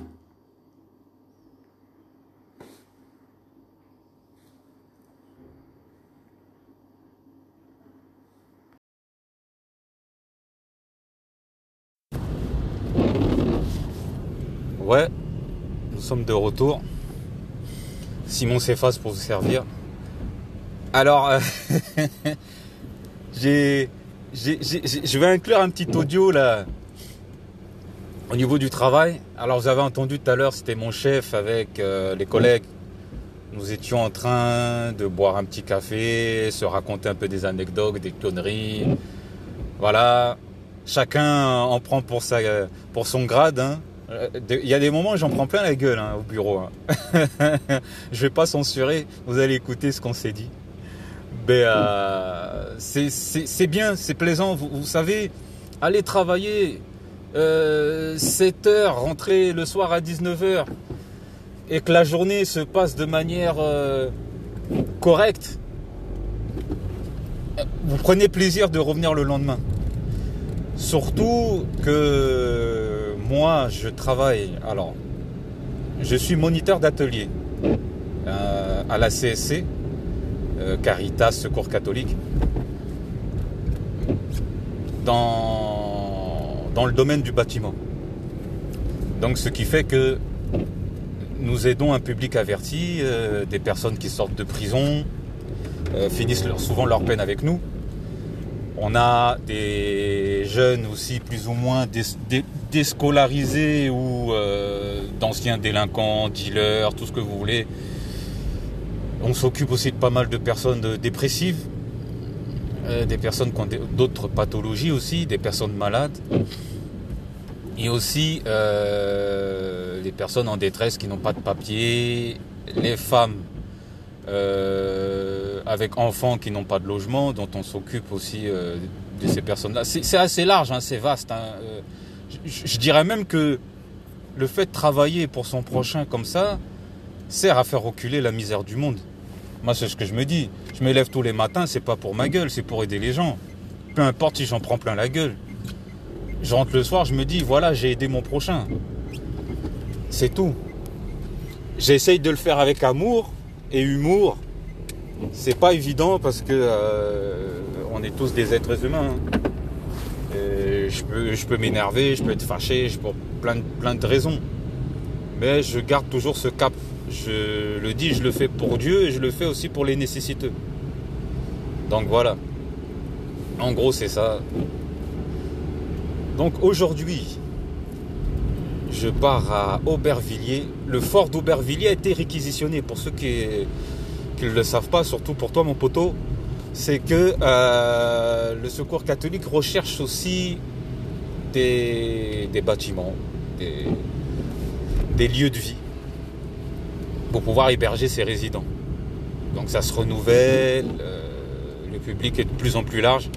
Ouais, 14.78 15.08
nous 15.90 16.00
sommes 16.00 16.24
de 16.24 16.32
retour. 16.32 16.80
Simon 18.28 18.60
s'efface 18.60 18.98
pour 18.98 19.10
vous 19.10 19.18
servir. 19.18 19.64
Alors, 20.92 21.28
euh, 21.28 21.38
je 23.34 23.88
vais 25.18 25.26
inclure 25.26 25.60
un 25.60 25.68
petit 25.68 25.86
audio 25.94 26.30
là 26.30 26.64
au 28.30 28.36
niveau 28.36 28.58
du 28.58 28.70
travail. 28.70 29.20
Alors, 29.36 29.60
vous 29.60 29.68
avez 29.68 29.82
entendu 29.82 30.18
tout 30.18 30.30
à 30.30 30.36
l'heure, 30.36 30.54
c'était 30.54 30.74
mon 30.74 30.90
chef 30.90 31.34
avec 31.34 31.78
euh, 31.78 32.14
les 32.14 32.26
collègues. 32.26 32.64
Nous 33.52 33.72
étions 33.72 34.02
en 34.02 34.10
train 34.10 34.92
de 34.92 35.06
boire 35.06 35.36
un 35.36 35.44
petit 35.44 35.62
café, 35.62 36.50
se 36.50 36.64
raconter 36.64 37.08
un 37.08 37.14
peu 37.14 37.28
des 37.28 37.44
anecdotes, 37.44 37.98
des 37.98 38.12
conneries. 38.12 38.86
Voilà, 39.78 40.36
chacun 40.86 41.48
en 41.48 41.80
prend 41.80 42.02
pour, 42.02 42.22
sa, 42.22 42.38
son 43.04 43.24
grade. 43.24 43.58
Hein. 43.58 43.80
Euh, 44.10 44.28
il 44.50 44.66
y 44.66 44.74
a 44.74 44.78
des 44.78 44.90
moments 44.90 45.12
où 45.12 45.16
j'en 45.16 45.30
prends 45.30 45.46
plein 45.46 45.62
la 45.62 45.74
gueule 45.74 45.98
hein, 45.98 46.16
au 46.18 46.22
bureau. 46.22 46.58
Hein. 46.58 46.70
je 48.12 48.22
vais 48.22 48.30
pas 48.30 48.46
censurer, 48.46 49.06
vous 49.26 49.38
allez 49.38 49.54
écouter 49.54 49.92
ce 49.92 50.00
qu'on 50.00 50.14
s'est 50.14 50.32
dit. 50.32 50.48
Mais 51.46 51.62
euh, 51.64 52.78
c'est 52.78 53.66
bien, 53.66 53.96
c'est 53.96 54.14
plaisant. 54.14 54.54
Vous, 54.54 54.84
savez, 54.84 55.30
aller 55.80 56.02
travailler 56.02 56.80
euh, 57.34 58.16
7 58.18 58.66
heures, 58.66 59.00
rentrer 59.00 59.52
le 59.52 59.64
soir 59.64 59.92
à 59.92 60.00
19h 60.00 60.64
et 61.70 61.80
que 61.80 61.92
la 61.92 62.04
journée 62.04 62.44
se 62.44 62.60
passe 62.60 62.96
de 62.96 63.04
manière 63.04 63.56
euh, 63.58 64.08
correcte, 65.00 65.58
vous 67.84 67.96
prenez 67.96 68.28
plaisir 68.28 68.70
de 68.70 68.78
revenir 68.78 69.14
le 69.14 69.22
lendemain. 69.22 69.58
Surtout 70.76 71.64
que 71.82 73.14
moi, 73.28 73.68
je 73.68 73.88
travaille. 73.88 74.50
Alors, 74.66 74.94
je 76.00 76.16
suis 76.16 76.36
moniteur 76.36 76.80
d'atelier 76.80 77.28
euh, 78.26 78.82
à 78.88 78.98
la 78.98 79.08
CSC, 79.08 79.52
euh, 79.52 79.62
Caritas 80.82 81.32
Secours 81.32 81.68
Catholique, 81.68 82.16
dans, 85.04 86.86
le 86.86 86.92
domaine 86.92 87.22
du 87.22 87.32
bâtiment. 87.32 87.74
Donc, 89.20 89.38
ce 89.38 89.48
qui 89.48 89.64
fait 89.64 89.84
que 89.84 90.18
nous 91.40 91.66
aidons 91.66 91.92
un 91.92 92.00
public 92.00 92.36
averti, 92.36 92.98
euh, 93.00 93.44
des 93.44 93.58
personnes 93.58 93.98
qui 93.98 94.08
sortent 94.08 94.34
de 94.34 94.44
prison, 94.44 95.04
finissent 96.10 96.44
souvent 96.58 96.84
leur 96.84 97.02
peine 97.02 97.18
avec 97.18 97.42
nous. 97.42 97.60
On 98.80 98.94
a 98.94 99.38
des 99.44 100.44
jeunes 100.44 100.86
aussi 100.86 101.18
plus 101.18 101.48
ou 101.48 101.52
moins 101.52 101.86
déscolarisés 102.70 103.90
ou 103.90 104.32
euh, 104.32 105.02
d'anciens 105.18 105.58
délinquants, 105.58 106.28
dealers, 106.28 106.94
tout 106.94 107.04
ce 107.04 107.10
que 107.10 107.18
vous 107.18 107.36
voulez. 107.36 107.66
On 109.22 109.34
s'occupe 109.34 109.70
aussi 109.72 109.90
de 109.92 109.96
pas 109.96 110.10
mal 110.10 110.28
de 110.28 110.36
personnes 110.36 110.96
dépressives, 110.96 111.58
euh, 112.86 113.04
des 113.04 113.18
personnes 113.18 113.52
qui 113.52 113.60
ont 113.60 113.68
d'autres 113.92 114.28
pathologies 114.28 114.90
aussi, 114.92 115.26
des 115.26 115.38
personnes 115.38 115.72
malades. 115.72 116.16
Et 117.76 117.88
aussi 117.88 118.42
euh, 118.46 120.02
les 120.02 120.10
personnes 120.12 120.48
en 120.48 120.56
détresse 120.56 120.98
qui 120.98 121.06
n'ont 121.06 121.16
pas 121.18 121.32
de 121.32 121.38
papier, 121.40 122.36
les 122.74 122.96
femmes 122.96 123.36
euh, 124.28 125.60
avec 125.64 125.96
enfants 125.96 126.38
qui 126.38 126.50
n'ont 126.50 126.64
pas 126.64 126.78
de 126.80 126.86
logement, 126.86 127.32
dont 127.32 127.48
on 127.54 127.62
s'occupe 127.62 128.10
aussi 128.12 128.42
euh, 128.46 128.76
de 129.22 129.28
ces 129.28 129.42
personnes-là. 129.42 129.84
C'est 129.84 130.16
assez 130.16 130.44
large, 130.44 130.72
hein, 130.72 130.80
c'est 130.80 130.98
vaste. 130.98 131.30
hein. 131.30 131.40
Euh, 131.62 131.80
je, 132.44 132.66
je 132.66 132.78
dirais 132.78 133.04
même 133.04 133.24
que 133.24 133.58
le 134.36 134.46
fait 134.46 134.66
de 134.66 134.72
travailler 134.72 135.26
pour 135.28 135.46
son 135.46 135.62
prochain 135.62 136.04
comme 136.04 136.24
ça 136.24 136.58
sert 137.28 137.58
à 137.58 137.64
faire 137.64 137.82
reculer 137.82 138.20
la 138.20 138.32
misère 138.32 138.64
du 138.64 138.76
monde. 138.76 138.98
Moi, 139.62 139.74
c'est 139.74 139.88
ce 139.88 139.96
que 139.96 140.04
je 140.04 140.14
me 140.14 140.24
dis. 140.24 140.50
Je 140.78 140.84
me 140.84 140.92
lève 140.92 141.08
tous 141.10 141.22
les 141.22 141.32
matins, 141.32 141.66
c'est 141.66 141.80
pas 141.80 141.96
pour 141.96 142.14
ma 142.14 142.28
gueule, 142.28 142.50
c'est 142.50 142.62
pour 142.62 142.82
aider 142.84 142.98
les 142.98 143.12
gens. 143.12 143.36
Peu 143.94 144.02
importe 144.02 144.36
si 144.36 144.46
j'en 144.46 144.60
prends 144.60 144.78
plein 144.78 144.94
la 144.94 145.08
gueule. 145.08 145.34
Je 146.42 146.54
rentre 146.54 146.74
le 146.74 146.84
soir, 146.84 147.04
je 147.04 147.14
me 147.14 147.24
dis, 147.24 147.40
voilà, 147.40 147.74
j'ai 147.74 147.90
aidé 147.90 148.06
mon 148.06 148.22
prochain. 148.22 148.66
C'est 150.10 150.32
tout. 150.32 150.54
J'essaye 151.78 152.20
de 152.20 152.30
le 152.30 152.36
faire 152.36 152.58
avec 152.58 152.82
amour 152.84 153.32
et 153.72 153.82
humour. 153.82 154.36
C'est 155.32 155.58
pas 155.58 155.74
évident 155.74 156.18
parce 156.18 156.42
que 156.42 156.52
euh, 156.52 157.60
on 157.92 158.02
est 158.04 158.16
tous 158.16 158.32
des 158.32 158.54
êtres 158.54 158.84
humains. 158.84 159.10
hein. 159.10 159.38
Je 160.90 161.02
peux, 161.04 161.34
je 161.34 161.46
peux 161.46 161.58
m'énerver, 161.58 162.16
je 162.16 162.22
peux 162.22 162.30
être 162.30 162.42
fâché, 162.42 162.88
pour 163.02 163.14
plein 163.42 163.94
de 163.94 164.06
raisons. 164.06 164.40
Mais 165.40 165.62
je 165.62 165.80
garde 165.80 166.08
toujours 166.08 166.36
ce 166.36 166.48
cap. 166.48 166.72
Je 167.10 167.78
le 167.78 167.94
dis, 167.94 168.12
je 168.14 168.22
le 168.22 168.30
fais 168.30 168.48
pour 168.48 168.76
Dieu 168.78 169.04
et 169.04 169.10
je 169.10 169.18
le 169.18 169.30
fais 169.30 169.46
aussi 169.46 169.68
pour 169.68 169.84
les 169.84 169.96
nécessiteux. 169.96 170.52
Donc 171.90 172.06
voilà. 172.06 172.36
En 173.58 173.72
gros, 173.72 173.92
c'est 173.92 174.08
ça. 174.08 174.40
Donc 176.36 176.62
aujourd'hui, 176.62 177.38
je 178.92 179.08
pars 179.08 179.50
à 179.50 179.80
Aubervilliers. 179.86 180.64
Le 180.86 181.00
fort 181.00 181.28
d'Aubervilliers 181.28 181.88
a 181.88 181.92
été 181.92 182.12
réquisitionné. 182.12 182.82
Pour 182.82 182.98
ceux 182.98 183.10
qui 183.10 183.46
ne 184.42 184.50
le 184.50 184.62
savent 184.62 184.88
pas, 184.88 185.02
surtout 185.02 185.34
pour 185.34 185.50
toi, 185.50 185.64
mon 185.64 185.74
poteau, 185.74 186.14
c'est 186.74 186.98
que 186.98 187.34
euh, 187.40 188.54
le 188.62 188.68
Secours 188.68 189.04
catholique 189.04 189.44
recherche 189.46 190.00
aussi 190.00 190.58
des, 191.52 192.48
bâtiments, 192.64 193.14
des 193.58 195.28
lieux 195.28 195.50
de 195.50 195.58
vie 195.58 195.74
pour 197.32 197.42
pouvoir 197.42 197.70
héberger 197.70 198.08
ses 198.08 198.24
résidents. 198.24 198.64
Donc 199.54 199.68
ça 199.68 199.82
se 199.82 199.92
renouvelle, 199.92 200.86
euh, 201.00 201.22
le 201.92 201.98
public 201.98 202.38
est 202.38 202.44
de 202.44 202.50
plus 202.50 202.76
en 202.76 202.84
plus 202.84 203.00
large. 203.00 203.30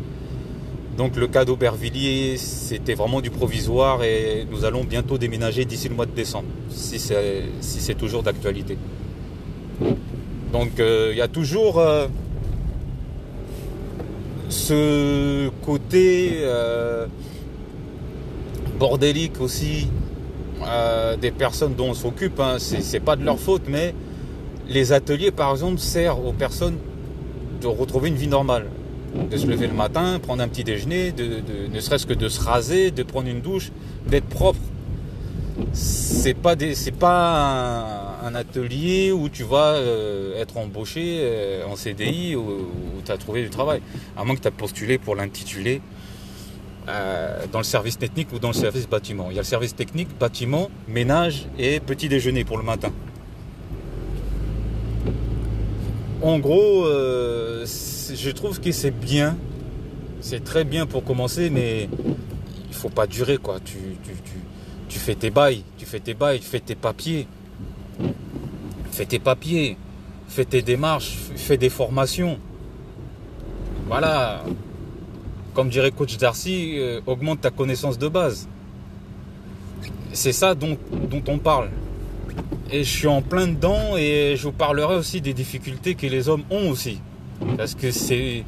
Donc 0.98 1.16
le 1.16 1.28
cas 1.28 1.46
d'Aubervilliers, 1.46 2.38
c'était 2.38 2.94
vraiment 2.94 3.22
du 3.22 3.30
provisoire 3.30 4.04
et 4.04 4.46
nous 4.52 4.66
allons 4.66 4.84
bientôt 4.84 5.18
déménager 5.18 5.66
d'ici 5.66 5.90
le 5.90 5.96
mois 5.96 6.06
de 6.06 6.12
décembre, 6.12 6.50
si 6.70 7.00
c'est 7.00 7.96
toujours 7.96 8.24
d'actualité. 8.24 8.78
Donc 10.52 10.80
euh, 10.80 11.10
il 11.12 11.18
y 11.18 11.22
a 11.22 11.28
toujours 11.28 11.80
euh, 11.80 12.08
ce 14.50 15.50
côté 15.66 16.46
bordélique 18.78 19.40
aussi 19.40 19.88
euh, 20.66 21.16
des 21.18 21.32
personnes 21.32 21.76
dont 21.76 21.90
on 21.90 21.94
s'occupe. 21.94 22.40
Hein. 22.40 22.58
C'est 22.60 23.00
pas 23.00 23.16
de 23.16 23.24
leur 23.24 23.40
faute, 23.40 23.64
mais 23.68 23.94
les 24.68 24.94
ateliers, 24.94 25.32
par 25.32 25.52
exemple, 25.52 25.80
servent 25.80 26.26
aux 26.26 26.34
personnes 26.34 26.78
de 27.62 27.68
retrouver 27.68 28.10
une 28.10 28.16
vie 28.16 28.28
normale. 28.28 28.66
De 29.30 29.36
se 29.36 29.46
lever 29.46 29.68
le 29.68 29.74
matin, 29.74 30.20
prendre 30.20 30.42
un 30.42 30.48
petit 30.48 30.64
déjeuner, 30.64 31.12
de, 31.12 31.42
ne 31.70 31.80
serait-ce 31.82 32.06
que 32.06 32.14
de 32.14 32.30
se 32.30 32.40
raser, 32.40 32.92
de 32.92 33.04
prendre 33.04 33.28
une 33.28 33.42
douche, 33.42 33.72
d'être 34.08 34.28
propre. 34.28 34.60
C'est 35.74 36.34
pas 36.34 36.56
des, 36.56 36.74
pas 36.98 38.20
un, 38.24 38.34
atelier 38.36 39.12
où 39.12 39.28
tu 39.28 39.44
vas 39.44 39.74
euh, 39.74 40.42
être 40.42 40.58
embauché 40.58 41.20
euh, 41.20 41.66
en 41.68 41.76
CDI 41.76 42.38
ou, 42.38 42.70
tu 43.06 43.12
as 43.12 43.18
trouvé 43.18 43.44
du 43.44 43.50
travail. 43.50 43.82
À 44.16 44.24
moins 44.24 44.36
que 44.36 44.42
tu 44.42 44.48
as 44.48 44.52
postulé 44.52 44.98
pour 44.98 45.16
l'intituler 45.16 45.82
euh, 46.92 47.46
dans 47.52 47.60
le 47.60 47.64
service 47.64 47.98
technique 47.98 48.34
ou 48.34 48.40
dans 48.40 48.50
le 48.50 48.54
service 48.54 48.88
bâtiment. 48.88 49.28
Il 49.30 49.36
y 49.36 49.40
a 49.40 49.42
le 49.42 49.48
service 49.48 49.76
technique, 49.76 50.10
bâtiment, 50.20 50.70
ménage 50.88 51.48
et 51.58 51.80
petit 51.80 52.10
déjeuner 52.10 52.44
pour 52.44 52.58
le 52.58 52.64
matin. 52.64 52.92
En 56.22 56.38
gros, 56.40 56.86
euh, 56.86 57.66
je 57.66 58.30
trouve 58.32 58.60
que 58.60 58.72
c'est 58.72 58.92
bien. 58.92 59.38
C'est 60.20 60.44
très 60.44 60.64
bien 60.64 60.86
pour 60.86 61.04
commencer, 61.04 61.50
mais 61.50 61.90
il 62.70 62.76
faut 62.76 62.90
pas 62.90 63.08
durer, 63.08 63.38
quoi. 63.38 63.58
Tu 63.64 65.00
fais 65.00 65.16
tes 65.16 65.32
bails, 65.32 65.64
tu 65.78 65.86
fais 65.86 66.00
tes 66.00 66.14
bails, 66.14 66.40
tu 66.40 66.46
fais 66.46 66.60
tes 66.60 66.76
papiers. 66.76 67.28
Fais 68.92 69.06
tes 69.06 69.20
papiers, 69.20 69.78
fais 70.28 70.46
tes 70.46 70.62
démarches, 70.62 71.16
fais 71.36 71.58
des 71.58 71.70
formations. 71.70 72.38
Voilà. 73.88 74.44
Comme 75.54 75.70
dirait 75.70 75.92
coach 75.92 76.18
Darcy, 76.18 76.76
euh, 76.78 77.02
augmente 77.06 77.42
ta 77.42 77.50
connaissance 77.50 77.98
de 77.98 78.08
base. 78.08 78.48
C'est 80.14 80.32
ça 80.34 80.56
dont, 80.56 80.78
on 81.28 81.38
parle. 81.38 81.70
Et 82.70 82.84
je 82.84 82.90
suis 82.90 83.08
en 83.08 83.22
plein 83.22 83.48
dedans 83.48 83.98
et 83.98 84.36
je 84.38 84.44
vous 84.44 84.54
parlerai 84.54 84.96
aussi 84.96 85.20
des 85.20 85.34
difficultés 85.34 85.96
que 85.96 86.08
les 86.08 86.30
hommes 86.30 86.44
ont 86.50 86.70
aussi. 86.70 87.02
Parce 87.58 87.76
que 87.76 87.92
c'est 87.92 88.46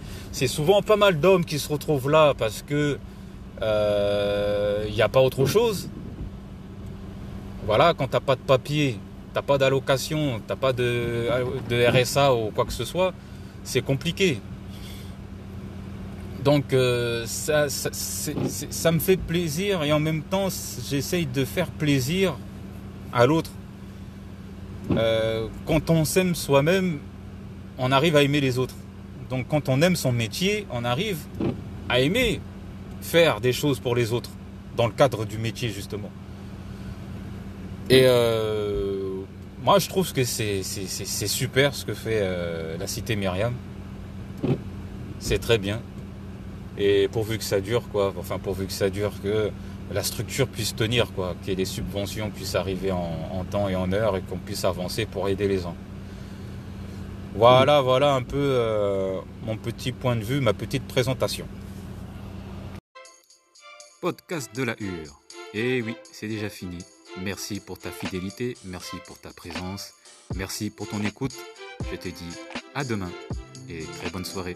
souvent 0.48 0.82
pas 0.82 0.96
mal 0.96 1.20
d'hommes 1.20 1.44
qui 1.44 1.60
se 1.60 1.68
retrouvent 1.68 2.10
là 2.10 2.34
parce 2.38 2.62
que 2.62 2.98
euh, 3.62 4.86
il 4.88 4.94
n'y 4.94 5.02
a 5.02 5.10
pas 5.10 5.22
autre 5.22 5.46
chose. 5.46 5.90
Voilà, 7.66 7.94
quand 7.94 8.08
t'as 8.08 8.20
pas 8.20 8.36
de 8.36 8.42
papier, 8.42 8.98
t'as 9.34 9.42
pas 9.42 9.58
d'allocation, 9.58 10.42
t'as 10.46 10.56
pas 10.56 10.74
de 10.74 11.28
RSA 11.90 12.34
ou 12.34 12.52
quoi 12.52 12.66
que 12.66 12.74
ce 12.74 12.86
soit, 12.86 13.14
c'est 13.64 13.82
compliqué. 13.82 14.40
Donc 16.44 16.74
euh, 16.74 17.26
ça, 17.26 18.92
me 18.92 19.00
fait 19.00 19.18
plaisir 19.18 19.84
et 19.84 19.94
en 19.94 20.00
même 20.00 20.24
temps 20.24 20.48
j'essaye 20.90 21.26
de 21.26 21.46
faire 21.46 21.68
plaisir 21.68 22.36
à 23.14 23.26
l'autre. 23.26 23.52
Euh, 24.92 25.48
quand 25.66 25.90
on 25.90 26.04
s'aime 26.04 26.36
soi-même, 26.36 27.00
on 27.78 27.92
arrive 27.92 28.18
à 28.18 28.24
aimer 28.24 28.42
les 28.42 28.58
autres. 28.58 28.76
Donc 29.30 29.48
quand 29.48 29.70
on 29.70 29.82
aime 29.82 29.96
son 29.96 30.12
métier, 30.12 30.68
on 30.70 30.84
arrive 30.84 31.20
à 31.88 32.02
aimer 32.02 32.42
faire 33.02 33.40
des 33.40 33.54
choses 33.54 33.80
pour 33.80 33.96
les 33.96 34.12
autres, 34.12 34.32
dans 34.76 34.88
le 34.88 34.94
cadre 34.94 35.26
du 35.26 35.38
métier 35.38 35.70
justement. 35.70 36.12
Et 37.90 38.04
euh, 38.06 39.22
moi 39.64 39.80
je 39.80 39.88
trouve 39.88 40.12
que 40.12 40.26
c'est 40.26 40.62
super 40.64 41.74
ce 41.74 41.86
que 41.86 41.94
fait 41.94 42.22
la 42.78 42.88
cité 42.88 43.16
Myriam. 43.16 43.54
C'est 45.20 45.40
très 45.40 45.58
bien. 45.58 45.80
Et 46.78 47.08
pourvu 47.08 47.38
que 47.38 47.44
ça 47.44 47.62
dure, 47.62 47.88
quoi, 47.90 48.14
enfin 48.18 48.40
pourvu 48.40 48.66
que 48.66 48.74
ça 48.74 48.90
dure, 48.90 49.12
que 49.22 49.52
la 49.92 50.04
structure 50.04 50.48
puisse 50.48 50.76
tenir, 50.76 51.12
quoi, 51.14 51.36
que 51.46 51.52
les 51.52 51.66
subventions 51.66 52.32
puissent 52.32 52.56
arriver 52.56 52.92
en, 52.92 53.46
temps 53.50 53.70
et 53.70 53.76
en 53.76 53.92
heure 53.92 54.18
et 54.18 54.22
qu'on 54.22 54.38
puisse 54.38 54.66
avancer 54.66 55.06
pour 55.06 55.30
aider 55.30 55.48
les 55.48 55.60
gens. 55.60 55.76
Voilà, 57.36 57.82
voilà 57.82 58.14
un 58.14 58.22
peu 58.22 58.38
euh, 58.38 59.20
mon 59.44 59.58
petit 59.58 59.92
point 59.92 60.16
de 60.16 60.24
vue, 60.24 60.40
ma 60.40 60.54
petite 60.54 60.88
présentation. 60.88 61.48
Podcast 64.02 64.56
de 64.56 64.64
la 64.64 64.76
Hure. 64.80 65.22
Et 65.54 65.82
oui, 65.82 65.96
c'est 66.12 66.28
déjà 66.28 66.50
fini. 66.50 66.80
Merci 67.22 67.60
pour 67.60 67.78
ta 67.78 67.92
fidélité, 67.92 68.58
merci 68.66 68.98
pour 69.06 69.20
ta 69.20 69.30
présence, 69.30 69.94
merci 70.36 70.72
pour 70.72 70.90
ton 70.90 71.02
écoute. 71.04 71.36
Je 71.92 71.96
te 71.96 72.10
dis 72.10 72.38
à 72.74 72.84
demain 72.84 73.12
et 73.70 73.84
très 73.84 74.10
bonne 74.10 74.26
soirée. 74.26 74.56